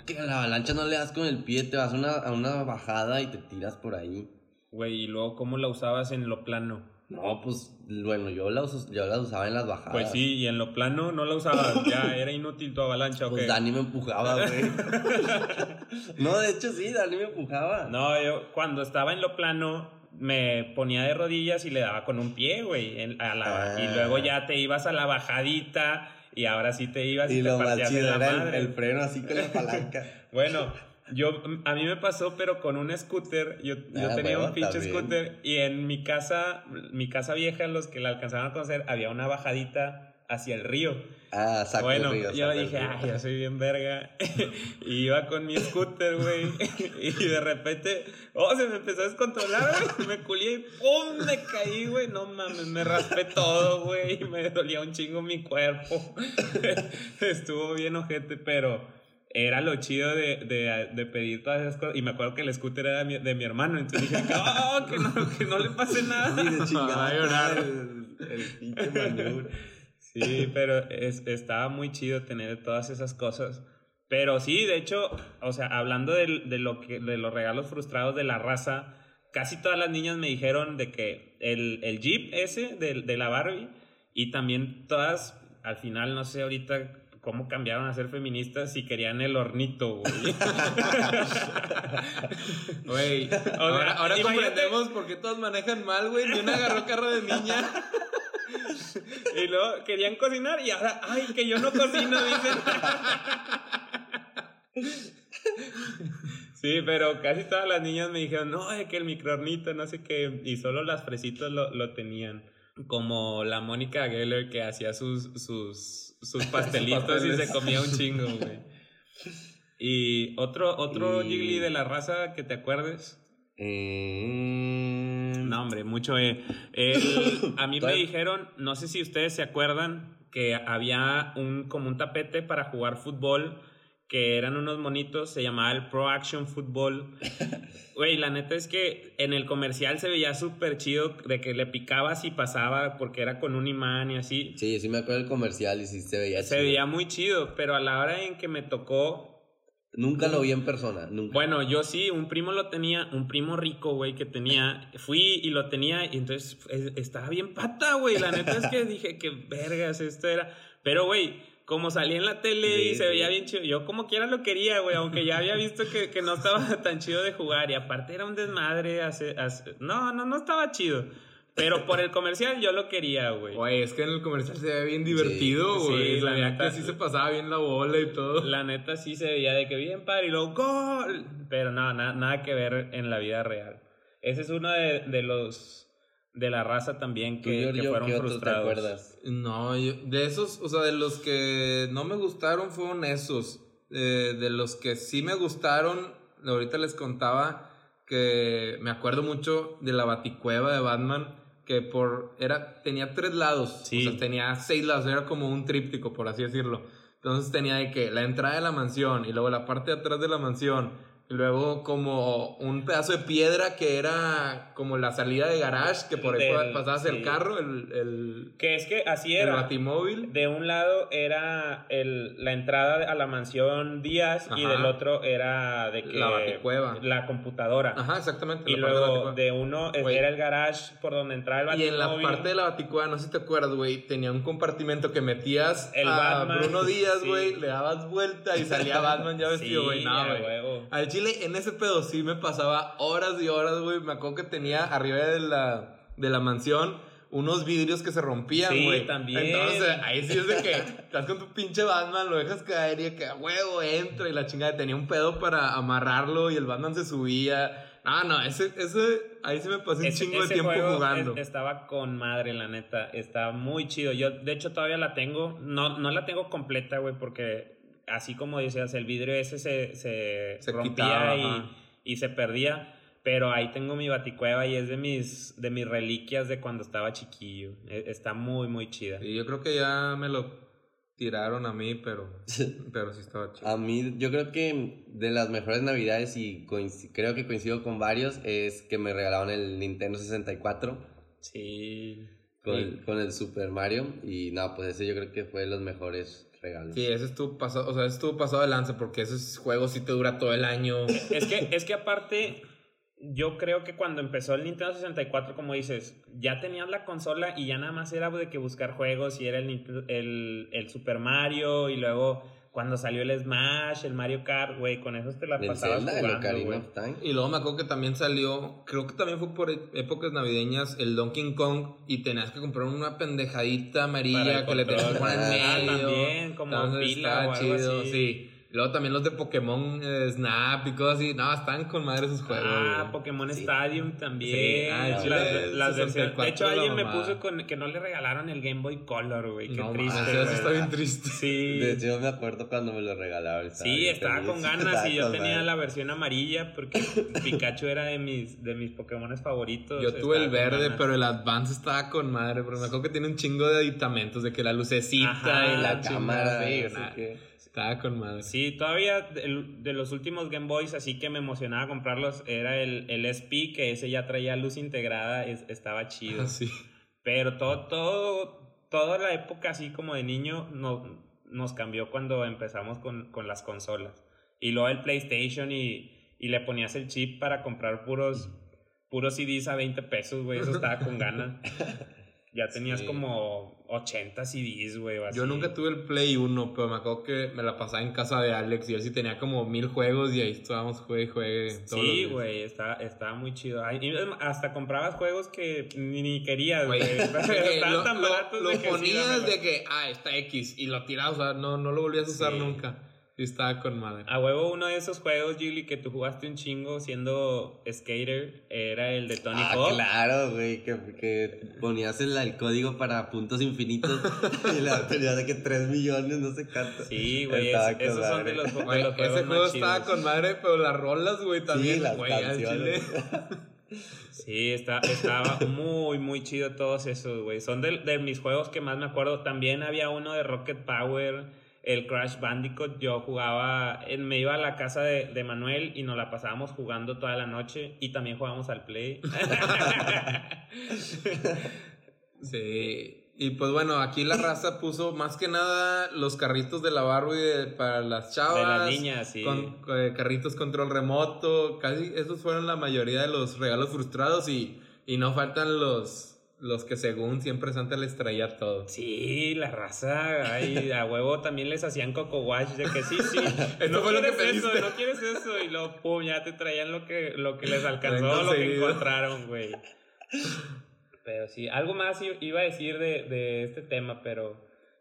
[0.06, 2.64] Que la avalancha no le das con el pie, te vas a una, a una
[2.64, 4.30] bajada y te tiras por ahí.
[4.70, 6.93] Güey, y luego, ¿cómo la usabas en lo plano?
[7.14, 9.92] No, pues bueno, yo la, yo la usaba en las bajadas.
[9.92, 13.48] Pues sí, y en lo plano no la usaba, ya era inútil tu avalancha, Pues
[13.48, 14.64] Dani me empujaba, güey.
[16.18, 17.86] no, de hecho sí, Dani me empujaba.
[17.86, 22.18] No, yo cuando estaba en lo plano me ponía de rodillas y le daba con
[22.18, 23.76] un pie, güey, ah.
[23.80, 27.44] y luego ya te ibas a la bajadita y ahora sí te ibas y, y
[27.44, 28.58] te partías la madre.
[28.58, 30.04] El, el freno así con la palanca.
[30.32, 30.74] bueno,
[31.12, 33.60] yo, a mí me pasó, pero con un scooter.
[33.64, 37.88] Yo, yo ah, tenía un pinche scooter y en mi casa, mi casa vieja, los
[37.88, 40.96] que la alcanzaban a conocer, había una bajadita hacia el río.
[41.32, 44.12] Ah, saco Bueno, río, yo dije, ay, yo soy bien verga.
[44.86, 46.52] y iba con mi scooter, güey.
[47.02, 50.08] y de repente, oh, se me empezó a descontrolar, güey.
[50.08, 51.26] Me culié y ¡pum!
[51.26, 52.08] Me caí, güey.
[52.08, 54.24] No mames, me raspé todo, güey.
[54.26, 56.16] Me dolía un chingo mi cuerpo.
[57.20, 59.03] Estuvo bien ojete, pero
[59.34, 61.96] era lo chido de, de, de, pedir todas esas cosas.
[61.96, 63.80] Y me acuerdo que el scooter era de mi, de mi hermano.
[63.80, 66.36] Entonces dije, oh, que, no, que no le pase nada.
[66.36, 67.58] Sí, de chingada.
[67.58, 69.48] el, el
[70.00, 73.64] Sí, pero es, estaba muy chido tener todas esas cosas.
[74.08, 75.10] Pero sí, de hecho,
[75.42, 78.94] o sea, hablando de, de, lo que, de los regalos frustrados de la raza,
[79.32, 83.30] casi todas las niñas me dijeron de que el, el Jeep ese de, de la
[83.30, 83.70] Barbie
[84.14, 89.22] y también todas, al final, no sé, ahorita cómo cambiaron a ser feministas si querían
[89.22, 90.14] el hornito, güey.
[92.86, 96.28] Güey, ahora, ahora comprendemos por qué todos manejan mal, güey.
[96.28, 97.72] Ni una agarró carro de niña.
[99.38, 102.58] y luego querían cocinar y ahora, ay, que yo no cocino, dicen.
[106.56, 110.04] Sí, pero casi todas las niñas me dijeron, no, es que el microornito, no sé
[110.04, 112.44] qué, y solo las fresitas lo, lo tenían.
[112.88, 118.26] Como la Mónica Geller que hacía sus, sus sus pastelitos y se comía un chingo,
[118.40, 118.60] güey.
[119.80, 123.20] ¿Y otro, otro Jiggly de la raza que te acuerdes?
[123.58, 125.34] Eh...
[125.38, 126.18] No, hombre, mucho.
[126.18, 126.44] Eh.
[127.58, 131.98] a mí me dijeron, no sé si ustedes se acuerdan, que había un, como un
[131.98, 133.62] tapete para jugar fútbol
[134.14, 137.18] que eran unos monitos, se llamaba el Pro Action Football.
[137.96, 141.66] Güey, la neta es que en el comercial se veía súper chido de que le
[141.66, 144.54] picabas y pasaba porque era con un imán y así.
[144.58, 147.76] Sí, sí me acuerdo del comercial y sí se veía Se veía muy chido, pero
[147.76, 149.42] a la hora en que me tocó...
[149.94, 151.34] Nunca lo vi en persona, nunca.
[151.34, 155.50] Bueno, yo sí, un primo lo tenía, un primo rico, güey, que tenía, fui y
[155.50, 156.60] lo tenía y entonces
[156.96, 158.20] estaba bien pata, güey.
[158.20, 160.56] La neta es que dije, que vergas esto era.
[160.84, 163.64] Pero, güey, como salía en la tele y se veía bien chido.
[163.64, 167.00] Yo como quiera lo quería, güey, aunque ya había visto que, que, no estaba tan
[167.00, 167.72] chido de jugar.
[167.72, 169.02] Y aparte era un desmadre.
[169.02, 169.36] Hace,
[169.80, 171.06] no, no, no estaba chido.
[171.56, 173.54] Pero por el comercial yo lo quería, güey.
[173.56, 176.16] Güey, es que en el comercial se veía bien divertido, güey.
[176.16, 178.44] Sí, la neta sí se pasaba bien la bola y todo.
[178.44, 181.26] La neta sí se veía de que bien padre y luego ¡gol!
[181.50, 183.80] Pero no, nada que ver en la vida real.
[184.22, 185.83] Ese es uno de, de los
[186.34, 188.64] de la raza también que, que fueron frustrados.
[188.64, 189.20] Te acuerdas?
[189.24, 193.60] No, de esos, o sea, de los que no me gustaron fueron esos.
[193.92, 197.70] Eh, de los que sí me gustaron, ahorita les contaba
[198.08, 203.82] que me acuerdo mucho de la baticueva de Batman que por era tenía tres lados,
[203.86, 204.06] sí.
[204.06, 206.82] o sea, tenía seis lados, era como un tríptico por así decirlo.
[207.16, 210.20] Entonces tenía de que la entrada de la mansión y luego la parte de atrás
[210.20, 210.92] de la mansión
[211.34, 216.36] Luego como un pedazo de piedra que era como la salida de garage, que por
[216.36, 219.56] ahí pasabas el carro, el, el, Que es que así era.
[219.56, 220.32] El batimóvil.
[220.32, 225.90] De un lado era el, la entrada a la mansión Díaz y del otro era
[225.90, 226.20] de que...
[226.20, 226.98] La baticueva.
[227.02, 227.96] La computadora.
[227.98, 228.70] Ajá, exactamente.
[228.70, 231.92] Y luego de, uno era el garage por donde entraba el batimóvil.
[231.92, 234.44] Y en la parte de la baticueva, no sé si te acuerdas, güey, tenía un
[234.44, 239.50] compartimento que metías el a Bruno Díaz, güey, le dabas vuelta y salía Batman ya
[239.50, 240.04] vestido, güey.
[240.04, 241.08] no, güey.
[241.08, 244.00] Chile, en ese pedo sí me pasaba horas y horas, güey.
[244.00, 246.98] Me acuerdo que tenía arriba de la, de la mansión
[247.34, 249.02] unos vidrios que se rompían, güey.
[249.02, 249.48] Sí, también.
[249.48, 253.12] Entonces, ahí sí es de que estás con tu pinche Batman, lo dejas caer y
[253.16, 256.94] que a huevo entra y la chingada tenía un pedo para amarrarlo y el Batman
[256.94, 257.90] se subía.
[258.06, 261.36] Ah, no, ese, ese, ahí se me pasó un chingo de tiempo jugando.
[261.36, 263.06] estaba con madre, la neta.
[263.06, 264.12] Estaba muy chido.
[264.12, 265.58] Yo, de hecho, todavía la tengo.
[265.60, 267.78] No, no la tengo completa, güey, porque
[268.14, 273.00] así como decías, el vidrio ese se, se, rompía y, y, se perdía.
[273.24, 277.14] Pero ahí tengo mi baticueva y es de mis, de mis reliquias de cuando estaba
[277.14, 277.72] chiquillo.
[277.88, 279.24] E, está muy, muy chida.
[279.24, 280.64] Y yo creo que ya me lo
[281.16, 282.44] tiraron a mí, pero,
[282.94, 283.68] pero sí estaba chido.
[283.68, 286.66] A mí, yo creo que de las mejores navidades, y
[287.14, 290.98] creo que coincido con varios, es que me regalaron el Nintendo 64.
[291.40, 292.28] Sí.
[292.62, 294.16] Con, con el Super Mario.
[294.24, 296.50] Y no, pues ese yo creo que fue de los mejores
[296.94, 300.14] Sí, ese estuvo pasado, o sea, estuvo pasado de lanza porque esos juegos sí te
[300.14, 301.06] dura todo el año.
[301.08, 302.62] Es que, es que aparte,
[303.18, 307.68] yo creo que cuando empezó el Nintendo 64, como dices, ya tenías la consola y
[307.68, 311.90] ya nada más era de que buscar juegos y era el, el, el Super Mario
[311.90, 316.04] y luego cuando salió el Smash, el Mario Kart, güey, con eso te la pasabas
[316.04, 320.98] jugando, Y luego me acuerdo que también salió, creo que también fue por épocas navideñas,
[321.00, 325.36] el Donkey Kong y tenías que comprar una pendejadita amarilla que le tenías que poner
[325.36, 326.08] en ah, medio.
[326.08, 328.12] también, como pila o algo chido, así.
[328.12, 328.53] sí.
[328.74, 331.36] Luego también los de Pokémon eh, Snap y cosas así.
[331.36, 332.66] No, están con madre esos juegos.
[332.68, 334.58] Ah, Pokémon Stadium también.
[334.58, 334.90] Sí.
[334.92, 335.10] Ah,
[335.72, 336.36] las, versiones.
[336.36, 339.68] De hecho, alguien me puso con que no le regalaron el Game Boy Color, güey.
[339.68, 340.42] Qué triste.
[340.42, 341.30] eso está bien triste.
[341.30, 341.78] Sí.
[341.78, 343.70] De hecho, me acuerdo cuando me lo regalaron.
[343.70, 347.00] Sí, estaba con ganas y yo tenía la versión amarilla porque
[347.44, 350.02] Pikachu era de mis, de mis Pokémon favoritos.
[350.02, 352.64] Yo tuve el verde, pero el Advance estaba con madre.
[352.64, 356.02] Pero me acuerdo que tiene un chingo de aditamentos de que la lucecita y la
[356.02, 356.64] cámara.
[356.64, 356.84] Sí,
[357.74, 358.44] estaba con madre.
[358.44, 363.26] Sí, todavía de, los últimos Game Boys, así que me emocionaba comprarlos, era el, el
[363.26, 366.44] SP, que ese ya traía luz integrada, estaba chido.
[366.44, 366.70] Ah, sí.
[367.24, 373.00] Pero todo, todo, toda la época así como de niño no, nos cambió cuando empezamos
[373.00, 374.24] con, con las consolas.
[374.60, 378.52] Y luego el PlayStation y, y le ponías el chip para comprar puros,
[379.10, 381.60] puros CDs a 20 pesos, güey, eso estaba con ganas.
[382.56, 385.20] Ya tenías como 80 CDs, güey.
[385.34, 388.42] Yo nunca tuve el Play 1, pero me acuerdo que me la pasaba en casa
[388.42, 391.70] de Alex y él sí tenía como mil juegos y ahí estábamos juegue y juegue.
[391.86, 393.84] sí, güey, estaba, estaba muy chido.
[394.40, 397.02] hasta comprabas juegos que ni, querías, güey.
[397.02, 398.62] Estaban tan baratos.
[398.62, 402.04] Lo, ponías de que, ah, está X y lo tirabas, o sea, no, no lo
[402.04, 403.00] volvías a usar nunca.
[403.36, 404.26] Estaba con madre.
[404.28, 409.12] A huevo, uno de esos juegos, Gilly, que tú jugaste un chingo siendo skater, era
[409.12, 409.96] el de Tony ah, Hawk.
[409.96, 414.22] Claro, güey, que, que ponías el, el, código para puntos infinitos
[414.78, 417.06] y la tenías de que 3 millones, no sé cuánto.
[417.06, 420.96] Sí, güey, esos son de los, de juegos Ese juego estaba con madre, pero las
[420.96, 423.02] rolas, güey, también, sí, las güey, Chile.
[424.32, 427.62] Sí, está, estaba muy, muy chido todos esos, güey.
[427.62, 429.42] Son de, de mis juegos que más me acuerdo.
[429.42, 431.46] También había uno de Rocket Power
[431.84, 436.16] el Crash Bandicoot, yo jugaba, me iba a la casa de, de, Manuel y nos
[436.16, 439.22] la pasábamos jugando toda la noche y también jugábamos al Play.
[442.42, 443.20] sí.
[443.36, 447.74] Y pues bueno, aquí la raza puso más que nada los carritos de la Barbie
[447.78, 448.56] para las chavas.
[448.56, 449.44] De las niñas, sí.
[449.44, 451.80] Con, eh, carritos control remoto.
[451.80, 456.33] Casi esos fueron la mayoría de los regalos frustrados y, y no faltan los
[456.64, 458.88] los que según siempre Santa les traía todo.
[458.88, 463.38] Sí, la raza, ay, a huevo también les hacían coco wash de que sí, sí,
[463.92, 467.58] no, quieres eso, no quieres eso y luego pum, ya te traían lo que, lo
[467.58, 469.72] que les alcanzó, lo que encontraron, güey.
[471.26, 474.58] Pero sí, algo más iba a decir de, de este tema, pero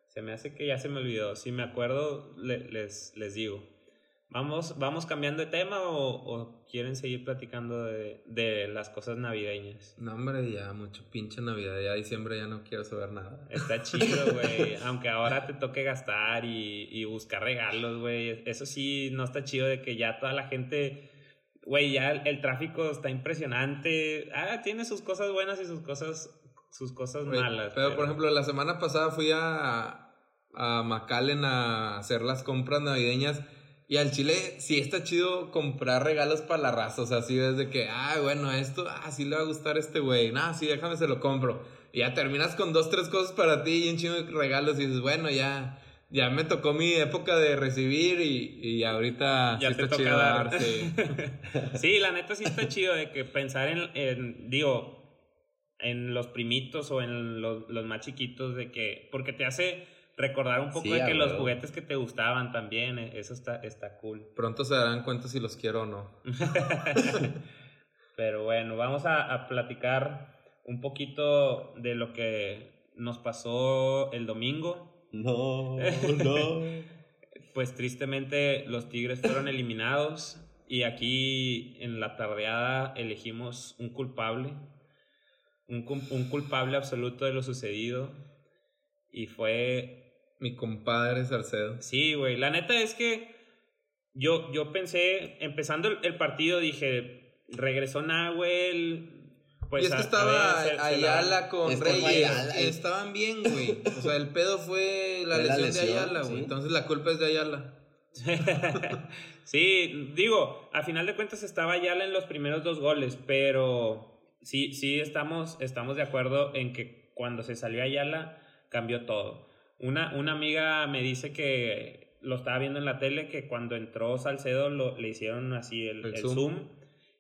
[0.07, 1.35] se me hace que ya se me olvidó.
[1.35, 3.72] Si me acuerdo, les, les digo.
[4.33, 9.95] ¿Vamos, ¿Vamos cambiando de tema o, quieren seguir platicando de, de, las cosas navideñas?
[9.99, 11.81] No, hombre, ya mucho pinche Navidad.
[11.81, 13.47] Ya diciembre ya no quiero saber nada.
[13.51, 14.77] Está chido, güey.
[14.85, 18.43] Aunque ahora te toque gastar y, y buscar regalos, güey.
[18.47, 21.11] Eso sí, no está chido de que ya toda la gente
[21.65, 24.31] güey, ya el, tráfico está impresionante.
[24.35, 26.31] Ah, tiene sus cosas buenas y sus cosas,
[26.71, 27.73] sus cosas malas.
[27.75, 30.13] Pero, por ejemplo, la semana pasada fui a,
[30.55, 33.43] a McAllen a hacer las compras navideñas.
[33.89, 37.03] Y al chile sí está chido comprar regalos para la raza.
[37.03, 39.77] O sea, así ves de que, ah, bueno, esto, ah, sí le va a gustar
[39.77, 40.33] a este güey.
[40.33, 41.63] Nah, sí, déjame se lo compro.
[41.93, 44.79] Y ya terminas con dos, tres cosas para ti y un chingo de regalos.
[44.79, 45.79] Y dices, bueno, ya,
[46.13, 50.51] ya me tocó mi época de recibir y, y ahorita ya sí está chido dar.
[51.75, 51.99] Sí.
[51.99, 55.03] la neta sí está chido de que pensar en, en digo,
[55.79, 59.87] en los primitos o en los, los, más chiquitos de que, porque te hace
[60.23, 63.99] recordar un poco de que los juguetes que te gustaban también, eh, eso está, está
[63.99, 64.25] cool.
[64.37, 66.11] Pronto se darán cuenta si los quiero o no.
[68.17, 75.09] Pero bueno, vamos a, a platicar un poquito de lo que nos pasó el domingo.
[75.13, 76.63] No, no.
[77.55, 84.55] pues tristemente los Tigres fueron eliminados y aquí en la tardeada elegimos un culpable,
[85.69, 88.11] un, un culpable absoluto de lo sucedido
[89.11, 90.02] y fue
[90.43, 91.81] mi compadre Salcedo.
[91.81, 92.37] Sí, güey.
[92.37, 93.35] La neta es que
[94.13, 99.09] yo, yo pensé, empezando el, partido, dije, regresó Nahuel.
[99.71, 102.31] Pues y es que estaba Ayala con Reyes.
[102.57, 103.79] Estaban bien, güey.
[103.87, 106.41] O sea, el pedo fue la, lesión, de Ayala, güey.
[106.41, 107.79] Entonces la culpa es de Ayala.
[109.45, 114.75] sí, digo, a final de cuentas estaba Ayala en los primeros dos goles, pero sí,
[114.75, 119.52] sí estamos, estamos de acuerdo en que cuando se salió Ayala cambió todo.
[119.83, 124.17] Una, una amiga me dice que lo estaba viendo en la tele, que cuando entró
[124.17, 126.69] Salcedo lo, le hicieron así el, zoom.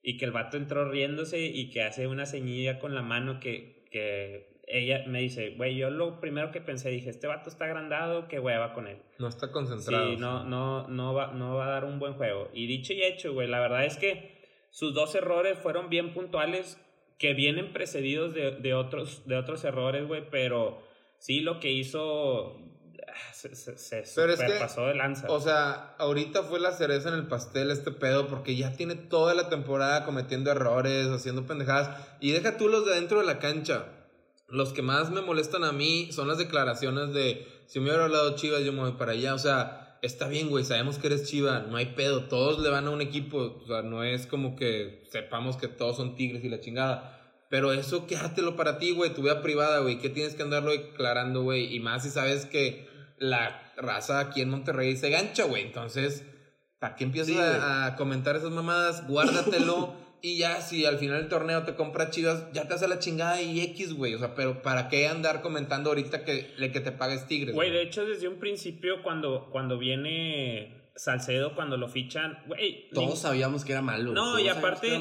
[0.03, 3.85] y que el vato entró riéndose y que hace una ceñilla con la mano que,
[3.90, 8.29] que ella me dice, güey, yo lo primero que pensé, dije, este vato está agrandado,
[8.29, 8.98] qué hueva con él.
[9.18, 10.11] No está concentrado.
[10.11, 12.48] Sí, no, no, no, va, no va a dar un buen juego.
[12.55, 16.81] Y dicho y hecho, güey, la verdad es que sus dos errores fueron bien puntuales,
[17.18, 20.83] que vienen precedidos de, de otros, de otros errores, güey, pero
[21.22, 22.58] sí lo que hizo
[23.06, 24.02] ah, se, se,
[24.58, 25.30] pasó de lanza.
[25.30, 29.32] O sea, ahorita fue la cereza en el pastel este pedo porque ya tiene toda
[29.35, 31.96] la temporada cometiendo errores, haciendo pendejadas.
[32.20, 33.87] Y deja tú los de dentro de la cancha.
[34.48, 38.35] Los que más me molestan a mí son las declaraciones de si me hubiera hablado
[38.35, 39.35] Chivas, yo me voy para allá.
[39.35, 42.88] O sea, está bien, güey, sabemos que eres Chiva, no hay pedo, todos le van
[42.88, 43.61] a un equipo.
[43.62, 47.21] O sea, no es como que sepamos que todos son tigres y la chingada.
[47.52, 49.98] Pero eso quédatelo para ti, güey, tu vida privada, güey.
[49.98, 51.76] ¿Qué tienes que andarlo declarando, güey?
[51.76, 52.88] Y más si sabes que
[53.18, 55.64] la raza aquí en Monterrey se gancha, güey.
[55.64, 56.24] Entonces,
[56.78, 59.06] ¿para qué empiezas a, comentar esas mamadas?
[59.06, 59.94] Guárdatelo.
[60.22, 63.42] y ya, si al final del torneo te compra chivas, ya te hace la chingada
[63.42, 64.14] y X, güey.
[64.14, 67.54] O sea, pero ¿para qué andar comentando ahorita que, que te pagues Tigres?
[67.54, 72.88] Güey, de hecho, desde un principio, cuando, cuando viene Salcedo cuando lo fichan, güey.
[72.94, 74.12] Todos sabíamos que era malo.
[74.12, 74.98] No, y aparte,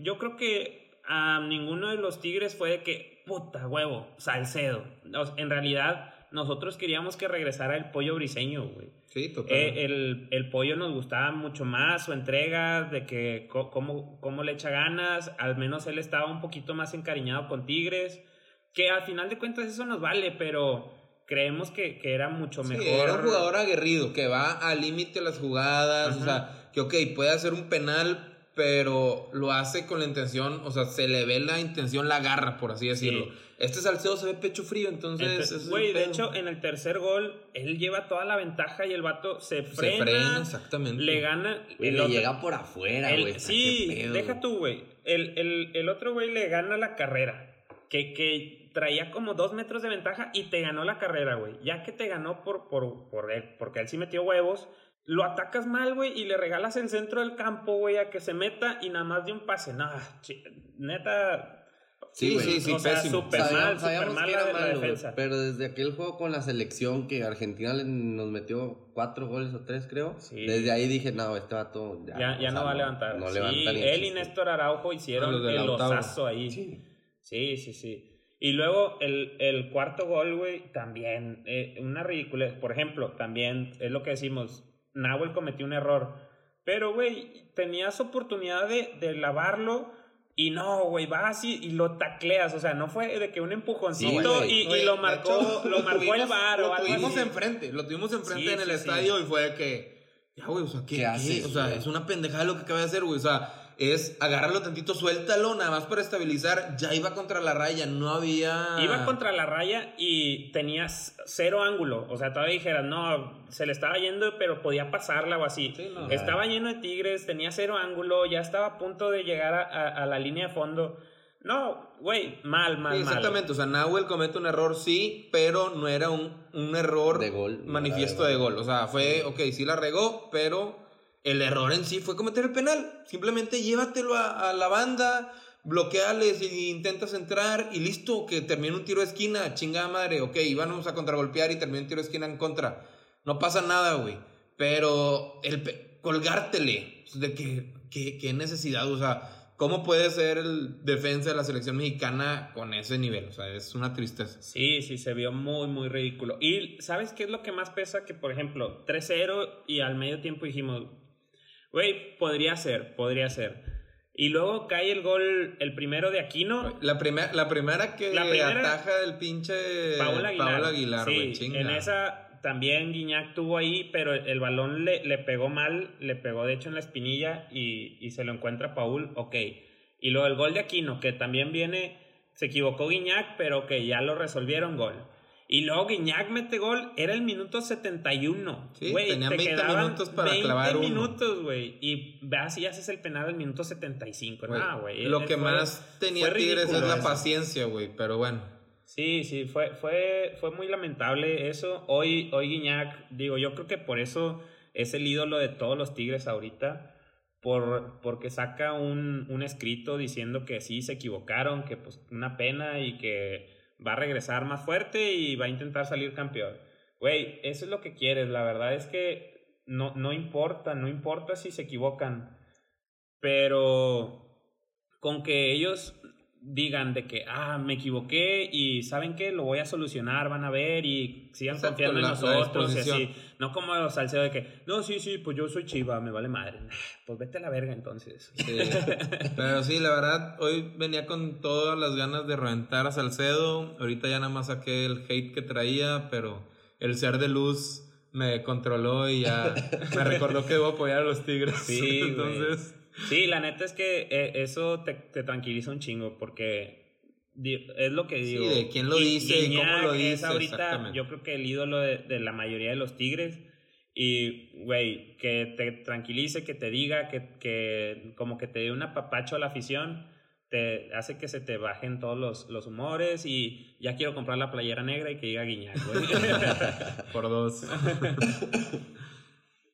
[0.00, 0.79] yo creo que
[1.12, 4.84] a ninguno de los Tigres fue de que, puta huevo, Salcedo.
[5.36, 8.92] En realidad, nosotros queríamos que regresara el pollo briseño, güey.
[9.08, 9.56] Sí, total.
[9.56, 14.52] Eh, el, el, pollo nos gustaba mucho más, su entrega, de que cómo, cómo le
[14.52, 15.32] echa ganas.
[15.38, 18.20] Al menos él estaba un poquito más encariñado con Tigres.
[18.72, 20.94] Que al final de cuentas eso nos vale, pero
[21.26, 22.84] creemos que, que era mucho mejor.
[22.84, 26.94] Sí, era un jugador aguerrido, que va al límite las jugadas, o sea, que ok,
[27.16, 31.40] puede hacer un penal, pero lo hace con la intención, o sea, se le ve
[31.40, 33.28] la intención, la garra, por así decirlo.
[33.58, 35.68] Este Salcedo se ve pecho frío, entonces...
[35.68, 39.38] Güey, de hecho, en el tercer gol, él lleva toda la ventaja y el vato
[39.40, 39.96] se frena.
[39.96, 41.02] Se frena, exactamente.
[41.02, 41.62] Le gana...
[41.78, 43.38] Y le llega por afuera, güey.
[43.38, 44.82] Sí, deja tú, güey.
[45.04, 47.54] El, el, el, otro güey le gana la carrera.
[47.90, 51.58] Que, que traía como dos metros de ventaja y te ganó la carrera, güey.
[51.62, 54.68] Ya que te ganó por, por, por él, porque él sí metió huevos
[55.10, 58.32] lo atacas mal, güey, y le regalas el centro del campo, güey, a que se
[58.32, 59.72] meta y nada más de un pase.
[59.72, 60.00] Nada,
[60.78, 61.66] neta.
[62.12, 65.12] Sí, sí, sí, o sea, súper mal, súper mal la, defensa.
[65.16, 69.88] Pero desde aquel juego con la selección que Argentina nos metió cuatro goles o tres,
[69.88, 70.14] creo.
[70.30, 73.18] Desde ahí dije, no, este vato ya, ya, no va a levantar.
[73.18, 76.50] No, sí, él y Néstor Araujo hicieron el osazo ahí.
[76.50, 76.84] Sí,
[77.20, 77.72] sí, sí.
[77.72, 78.09] sí.
[78.42, 82.58] Y luego el, el cuarto gol, güey, también, eh, una ridícula.
[82.58, 86.14] Por ejemplo, también es lo que decimos, Nahuel cometió un error.
[86.64, 89.92] Pero, güey, tenías oportunidad de, de lavarlo
[90.36, 92.54] Y no, güey, vas así y lo tacleas.
[92.54, 96.26] O sea, no fue de que un empujoncito y, y, lo marcó, lo marcó el
[96.26, 100.00] bar Lo tuvimos enfrente, lo tuvimos enfrente en el estadio y fue de que.
[100.36, 102.86] Ya, güey, o sea, ¿qué, ¿Qué, O sea, es una pendejada lo que acaba de
[102.86, 103.18] hacer, güey.
[103.18, 106.76] O sea, es agarrarlo tantito, suéltalo, nada más para estabilizar.
[106.76, 108.76] Ya iba contra la raya, no había.
[108.78, 112.06] Iba contra la raya y tenías cero ángulo.
[112.10, 115.74] O sea, todavía dijeras, no, se le estaba yendo, pero podía pasarla o así.
[116.10, 120.18] Estaba lleno de tigres, tenía cero ángulo, ya estaba a punto de llegar a, la
[120.18, 120.98] línea de fondo.
[121.42, 123.52] No, güey, mal, mal, sí, exactamente.
[123.52, 127.62] o sea, Nahuel comete un error, sí, pero no era un, un error de gol,
[127.64, 128.58] manifiesto de gol.
[128.58, 130.79] O sea, fue, ok, sí la regó, pero
[131.24, 133.02] el error en sí fue cometer el penal.
[133.06, 135.32] Simplemente llévatelo a, la banda,
[135.64, 140.36] bloqueales y intentas entrar y listo, que termine un tiro de esquina, chingada madre, ok,
[140.36, 142.86] íbamos a contragolpear y termina un tiro de esquina en contra.
[143.24, 144.18] No pasa nada, güey.
[144.56, 151.36] Pero el colgártele, de que, qué necesidad, o sea, ¿cómo puede ser el defensa de
[151.36, 153.26] la selección mexicana con ese nivel?
[153.26, 154.40] O sea, es una tristeza.
[154.40, 156.38] Sí, sí, se vio muy, muy ridículo.
[156.40, 158.04] Y ¿sabes qué es lo que más pesa?
[158.04, 160.84] Que, por ejemplo, 3-0 y al medio tiempo dijimos,
[161.72, 163.62] Güey, podría ser, podría ser.
[164.14, 166.78] Y luego cae el gol, el primero de Aquino.
[166.80, 169.54] La, primer, la primera que la ataja el pinche
[169.98, 171.06] Paul Aguilar.
[171.06, 176.16] sí, en esa también Guiñac tuvo ahí, pero el balón le, le, pegó mal, le
[176.16, 179.36] pegó de hecho en la espinilla y, y se lo encuentra Paul, ok.
[180.00, 181.98] Y luego el gol de Aquino, que también viene,
[182.32, 184.94] se equivocó Guiñac, pero que ya lo resolvieron gol.
[185.52, 188.70] Y luego Guiñac mete gol, era el minuto 71.
[188.78, 190.88] Sí, güey, tenía 20 minutos para 20 clavar uno.
[190.88, 191.76] minutos, güey.
[191.80, 194.46] Y veas si haces el penal al minuto 75.
[194.46, 195.06] No, güey.
[195.06, 198.42] Lo que más tenía Tigres es la paciencia, güey, pero bueno.
[198.84, 201.82] Sí, sí, fue, fue, fue muy lamentable eso.
[201.88, 204.40] Hoy, hoy Guiñac, digo, yo creo que por eso
[204.72, 206.94] es el ídolo de todos los Tigres ahorita.
[207.40, 212.78] Por, porque saca un, un escrito diciendo que sí se equivocaron, que pues una pena
[212.78, 216.56] y que va a regresar más fuerte y va a intentar salir campeón.
[216.98, 218.28] Güey, eso es lo que quieres.
[218.28, 222.38] La verdad es que no, no importa, no importa si se equivocan.
[223.20, 224.30] Pero
[225.00, 225.99] con que ellos
[226.42, 230.50] digan de que, ah, me equivoqué y saben que lo voy a solucionar, van a
[230.50, 233.14] ver y sigan confiando en nosotros y así.
[233.38, 236.58] No como Salcedo de que, no, sí, sí, pues yo soy chiva, me vale madre.
[237.06, 238.32] Pues vete a la verga entonces.
[239.36, 243.76] Pero sí, la verdad, hoy venía con todas las ganas de reventar a Salcedo.
[243.78, 246.42] Ahorita ya nada más saqué el hate que traía, pero
[246.78, 249.54] el ser de luz me controló y ya
[249.94, 251.56] me recordó que debo apoyar a los Tigres.
[251.56, 252.74] Sí, entonces...
[253.08, 256.80] Sí, la neta es que eh, eso te, te tranquiliza un chingo porque
[257.42, 258.48] es lo que digo.
[258.48, 260.12] Sí, de quién lo dice y cómo lo dice.
[260.12, 263.40] Es ahorita, yo creo que el ídolo de, de la mayoría de los Tigres.
[263.92, 268.82] Y, güey, que te tranquilice, que te diga, que, que como que te dé un
[268.82, 270.06] apapacho a la afición,
[270.48, 274.50] te hace que se te bajen todos los, los humores y ya quiero comprar la
[274.50, 276.04] playera negra y que diga Guiñac, güey.
[277.12, 277.64] Por dos.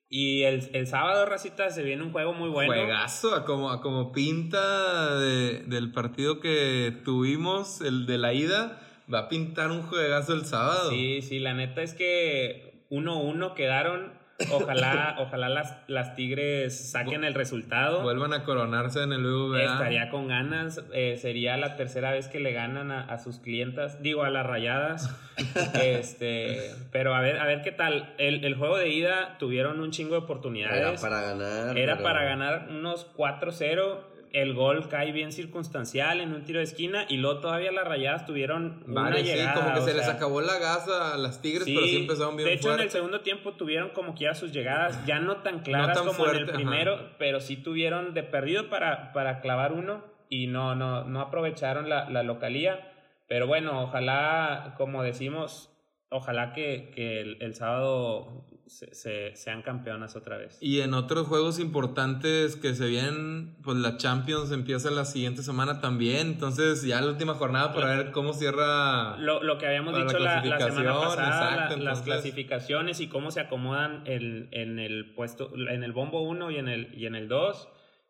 [0.09, 2.73] Y el, el, sábado, Racita, se viene un juego muy bueno.
[2.73, 8.81] Juegazo, a como, a como pinta de, del partido que tuvimos, el de la ida,
[9.13, 10.91] va a pintar un juegazo el sábado.
[10.91, 14.13] Sí, sí, la neta es que 1-1 quedaron
[14.51, 18.03] Ojalá, ojalá las, las Tigres saquen el resultado.
[18.03, 19.62] Vuelvan a coronarse en el VA.
[19.62, 20.82] Estaría con ganas.
[20.93, 24.03] Eh, sería la tercera vez que le ganan a, sus clientas.
[24.03, 25.11] Digo, a las rayadas.
[25.82, 28.14] este, pero a ver, a ver qué tal.
[28.18, 30.80] El, el, juego de ida tuvieron un chingo de oportunidades.
[30.80, 31.78] Era para ganar.
[31.78, 37.07] Era para ganar unos 4-0 el gol cae bien circunstancial en un tiro de esquina
[37.09, 40.59] y luego todavía las rayadas tuvieron una llegada, sí, como que se les acabó la
[40.59, 43.91] gasa a las Tigres, pero sí empezaron bien De hecho, en el segundo tiempo tuvieron
[43.91, 48.14] como quiera sus llegadas, ya no tan claras como en el primero, pero sí tuvieron
[48.14, 52.93] de perdido para, para clavar uno y no, no, no aprovecharon la, la localía.
[53.29, 55.72] Pero bueno, ojalá, como decimos,
[56.11, 60.59] ojalá que, que el, sábado se, sean campeonas otra vez.
[60.61, 65.81] Y en otros juegos importantes que se vienen, pues la Champions empieza la siguiente semana
[65.81, 69.17] también, entonces ya la última jornada para ver cómo cierra...
[69.19, 74.03] Lo, lo que habíamos dicho la, la, semana pasada, las clasificaciones y cómo se acomodan
[74.07, 77.69] el, en el puesto, en el bombo 1 y en el, y en el 2.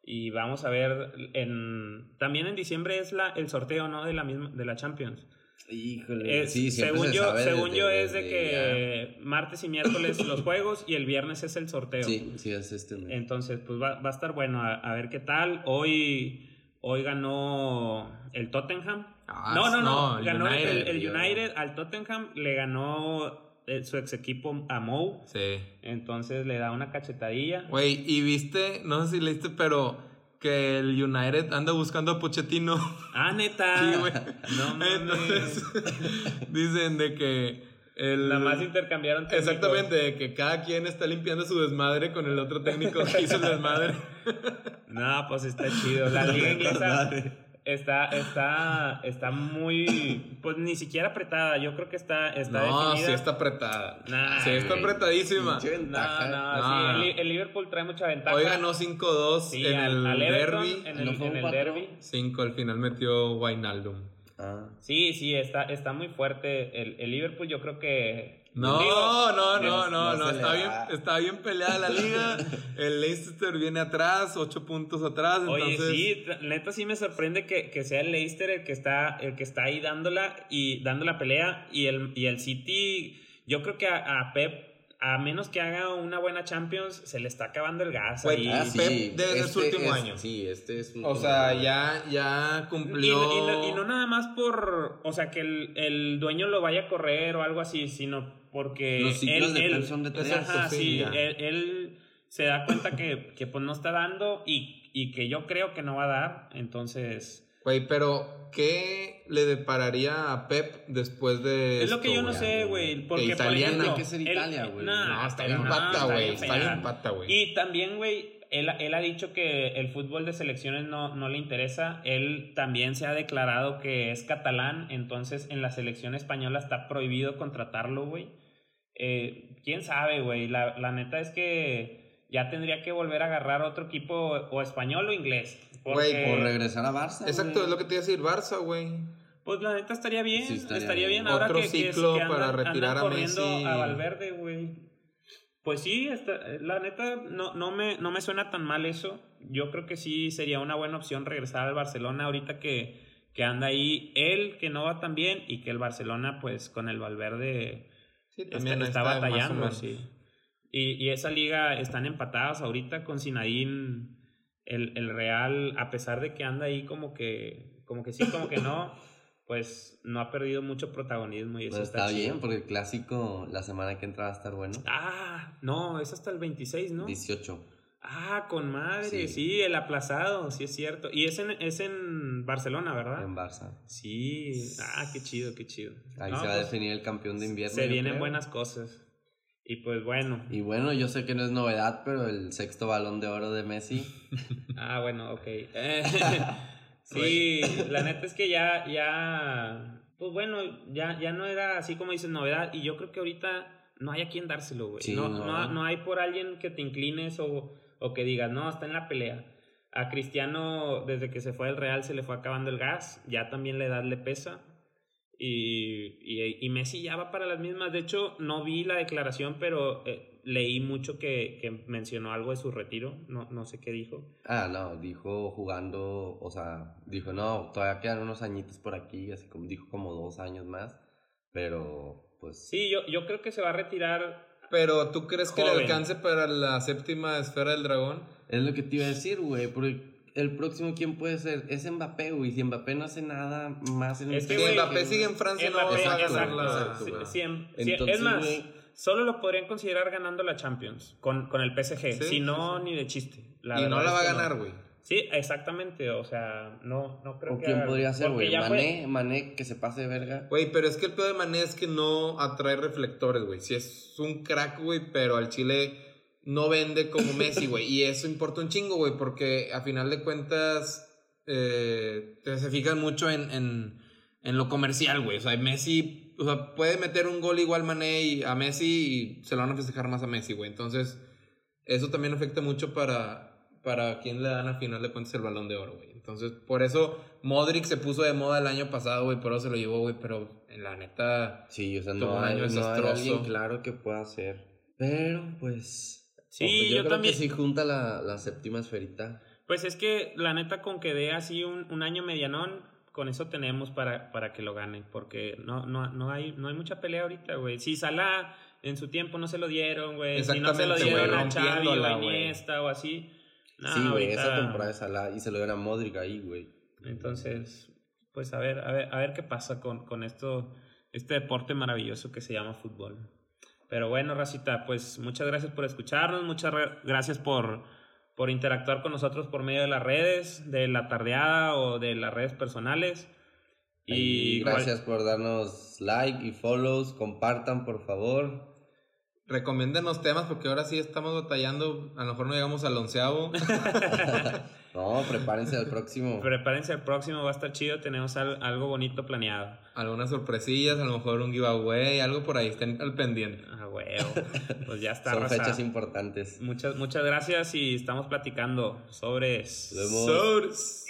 [0.09, 4.04] Y vamos a ver, en, también en diciembre es la, el sorteo ¿no?
[4.04, 5.26] de, la misma, de la Champions.
[5.68, 10.94] Híjole, sí, según yo, según yo es de que martes y miércoles los juegos y
[10.94, 12.04] el viernes es el sorteo.
[12.04, 15.62] Sí, sí, es este Entonces, pues va, va a estar bueno a, ver qué tal.
[15.64, 16.48] Hoy,
[16.82, 19.07] hoy ganó el Tottenham.
[19.26, 24.64] Ah, no, no, no, ganó el, United al Tottenham, le ganó eh, su ex equipo
[24.68, 25.20] a Mou.
[25.26, 25.59] Sí.
[25.82, 27.62] Entonces le da una cachetadilla.
[27.68, 29.98] Güey, y viste, no sé si leíste, pero
[30.41, 32.76] que el United anda buscando a Pochettino.
[33.14, 33.78] Ah, neta.
[33.78, 34.12] Sí, güey.
[34.57, 35.64] No Entonces,
[36.51, 39.55] dicen de que el, Nada más intercambiaron técnicos.
[39.55, 43.37] Exactamente, de que cada quien está limpiando su desmadre con el otro técnico que hizo
[43.37, 43.95] el desmadre.
[44.89, 46.11] no, pues está chido.
[46.11, 47.11] La liga inglesa
[47.66, 51.58] está, está, está muy, pues ni siquiera apretada.
[51.58, 54.02] Yo creo que está, está no, sí está apretada.
[54.42, 55.58] sí está apretadísima.
[55.58, 58.36] No, no, Sí, el, Liverpool trae mucha ventaja.
[58.36, 60.82] Hoy ganó 5-2 en el derby.
[60.86, 61.90] En el, en el derby.
[61.98, 63.96] 5 al final metió Wijnaldum.
[64.38, 64.68] Ah.
[64.78, 66.80] Sí, sí, está, está muy fuerte.
[66.80, 71.36] El, el Liverpool yo creo que no, no, no, no, no, está bien, está bien
[71.38, 72.38] peleada la liga.
[72.78, 75.40] El Leicester viene atrás, ocho puntos atrás.
[75.46, 79.36] Oye, sí, neta sí me sorprende que, que, sea el Leicester el que está, el
[79.36, 81.68] que está ahí dándola y dando la pelea.
[81.70, 86.18] Y el, y el City, yo creo que a, Pep a menos que haga una
[86.18, 88.24] buena Champions, se le está acabando el gas.
[88.24, 88.49] ahí.
[88.49, 90.16] Ah, Pep desde este su último año.
[90.16, 90.94] Sí, este es.
[91.03, 93.68] O sea, ya, ya cumplió.
[93.68, 95.01] Y, no nada más por.
[95.05, 99.01] O sea, que el, el, dueño lo vaya a correr o algo así, sino porque
[99.01, 100.32] Los ciclos él, de son de tres
[100.70, 105.47] sí, él, se da cuenta que, que pues no está dando y, y, que yo
[105.47, 107.45] creo que no va a dar, entonces...
[107.66, 112.64] Güey, pero ¿qué le depararía a Pep después de Es lo que yo no sé,
[112.64, 114.86] güey, porque italiana, que ser Italia, güey.
[114.86, 117.26] No, está bien pata, güey, está bien pata, güey.
[117.28, 121.38] Y también, güey, él, él, ha dicho que el fútbol de selecciones no, no, le
[121.38, 122.02] interesa.
[122.04, 127.36] Él también se ha declarado que es catalán, entonces en la selección española está prohibido
[127.36, 128.28] contratarlo, güey.
[128.94, 130.46] Eh, quién sabe, güey.
[130.46, 135.08] La, la, neta es que ya tendría que volver a agarrar otro equipo o español
[135.08, 135.60] o inglés.
[135.93, 137.26] Güey, por regresar a Barça.
[137.26, 138.89] Exacto, es lo que te iba a decir, Barça, güey.
[139.45, 141.28] Pues la neta estaría bien, estaría, bien.
[141.28, 143.64] Ahora Otro que, ciclo para retirar a Messi.
[143.64, 144.87] a Valverde, güey.
[145.62, 146.11] Pues sí,
[146.61, 149.20] la neta no, no, me, no me suena tan mal eso.
[149.41, 153.68] Yo creo que sí sería una buena opción regresar al Barcelona ahorita que, que anda
[153.68, 157.91] ahí él, que no va tan bien, y que el Barcelona, pues con el Valverde
[158.37, 159.99] Sí, también está, batallando, sí.
[160.70, 164.15] Y, y, esa liga están empatadas ahorita con Sinadín.
[164.66, 168.48] El, el, Real, a pesar de que anda ahí como que, como que sí, como
[168.48, 168.92] que no,
[169.46, 173.62] pues no ha perdido mucho protagonismo y eso pues está, bien, porque el clásico la
[173.62, 174.82] semana que entra va a estar bueno.
[174.86, 177.06] Ah, no, es hasta el 26, ¿no?
[177.06, 177.58] 18.
[178.08, 179.60] Ah, con madre, sí.
[179.62, 181.08] el aplazado, sí es cierto.
[181.12, 183.24] Y es en, es en Barcelona, ¿verdad?
[183.24, 183.72] En Barça.
[183.86, 185.92] Sí, ah, qué chido, qué chido.
[186.18, 187.74] Ahí se va a pues, definir el campeón de invierno.
[187.74, 189.05] Se vienen buenas cosas.
[189.68, 190.40] Y pues bueno.
[190.50, 193.64] Y bueno, yo sé que no es novedad, pero el sexto balón de oro de
[193.64, 194.06] Messi.
[194.76, 195.46] ah, bueno, ok.
[197.02, 197.60] sí,
[197.90, 200.58] la neta es que ya, ya, pues bueno,
[200.92, 202.72] ya, ya no era así como dices novedad.
[202.72, 205.02] Y yo creo que ahorita no hay a quien dárselo, güey.
[205.14, 208.86] no, no, no hay por alguien que te inclines o o que digas, no, está
[208.86, 209.44] en la pelea.
[209.92, 213.48] A Cristiano, desde que se fue al Real, se le fue acabando el gas, ya
[213.48, 214.60] también la edad le pesa.
[215.39, 217.93] Y, y, Messi ya va para las mismas.
[217.93, 222.57] De hecho, no vi la declaración, pero eh, leí mucho que, que, mencionó algo de
[222.57, 223.18] su retiro.
[223.28, 224.24] No, no sé qué dijo.
[224.45, 229.49] Ah, no, dijo jugando, o sea, dijo, no, todavía quedan unos añitos por aquí, así
[229.49, 230.99] como dijo como dos años más,
[231.53, 232.68] pero pues...
[232.68, 236.14] Sí, yo, yo creo que se va a retirar pero ¿tú crees que le alcance
[236.16, 238.22] para la séptima esfera del dragón?
[238.49, 239.68] Es lo que te iba a decir, güey.
[239.68, 241.64] Porque el próximo, ¿quién puede ser?
[241.68, 242.53] Es Mbappé, güey.
[242.53, 245.82] Si Mbappé no hace nada más en el Si Mbappé sigue en Francia, no va
[245.82, 248.12] a la...
[248.12, 248.47] es más,
[248.95, 252.22] solo lo podrían considerar ganando la Champions con, con el PSG.
[252.22, 253.39] si no, ni de chiste.
[253.62, 254.87] y no la va a ganar, güey.
[255.07, 257.66] Sí, exactamente, o sea, no, no creo ¿O que...
[257.66, 258.53] quién podría ser, güey?
[258.57, 260.49] Mané, Mané, que se pase de verga.
[260.51, 263.61] Güey, pero es que el peor de Mané es que no atrae reflectores, güey.
[263.61, 266.05] Si es un crack, güey, pero al Chile
[266.47, 267.86] no vende como Messi, güey.
[267.86, 271.07] Y eso importa un chingo, güey, porque a final de cuentas
[271.47, 274.03] eh, se fijan mucho en, en,
[274.42, 275.36] en lo comercial, güey.
[275.36, 279.44] O sea, Messi, o sea, puede meter un gol igual Mané y a Messi y
[279.44, 280.70] se lo van a festejar más a Messi, güey.
[280.70, 281.18] Entonces,
[281.84, 283.53] eso también afecta mucho para
[283.86, 286.11] para quién le dan al final de cuentas el balón de oro, güey.
[286.11, 289.70] Entonces, por eso Modric se puso de moda el año pasado, güey, por eso se
[289.70, 291.66] lo llevó, güey, pero en la neta.
[291.68, 294.66] Sí, o sea, no, hay, año no claro que pueda ser.
[294.99, 296.25] Pero, pues.
[296.59, 297.34] Sí, yo, también.
[297.34, 299.42] Que sí junta la, la, séptima esferita.
[299.66, 302.82] Pues es que la neta, con que dé así un, un año medianón,
[303.12, 306.74] con eso tenemos para, para que lo gane, porque no, no, no, hay, no hay
[306.74, 307.78] mucha pelea ahorita, güey.
[307.78, 310.44] Si Salah en su tiempo no se lo dieron, güey.
[310.44, 313.32] Si no se lo dieron a Xavi o a Iniesta o así
[313.78, 316.68] sí, güey, esa temporada es la y se lo dieron a Modric ahí, güey.
[317.04, 317.92] Entonces,
[318.32, 320.74] pues a ver, a ver, a ver qué pasa con, con esto,
[321.12, 323.30] este deporte maravilloso que se llama fútbol.
[323.89, 326.72] Pero bueno, Racita, pues muchas gracias por escucharnos, muchas
[327.05, 327.84] gracias por,
[328.34, 332.34] por interactuar con nosotros por medio de las redes, de la tardeada o de las
[332.34, 333.28] redes personales.
[334.07, 338.75] Y, gracias por darnos like y follows, compartan por favor.
[339.49, 343.53] Recomiéndenos temas porque ahora sí estamos batallando, a lo mejor no llegamos al onceavo.
[344.94, 346.40] no, prepárense al próximo.
[346.40, 349.78] Prepárense al próximo, va a estar chido, tenemos algo bonito planeado.
[349.94, 353.62] Algunas sorpresillas, a lo mejor un giveaway, algo por ahí, estén al pendiente.
[353.70, 354.34] Ah, huevo.
[354.86, 355.34] Pues ya está.
[355.34, 356.61] Son fechas importantes.
[356.61, 359.64] Muchas, muchas gracias y estamos platicando sobre...
[359.64, 361.05] Sobres.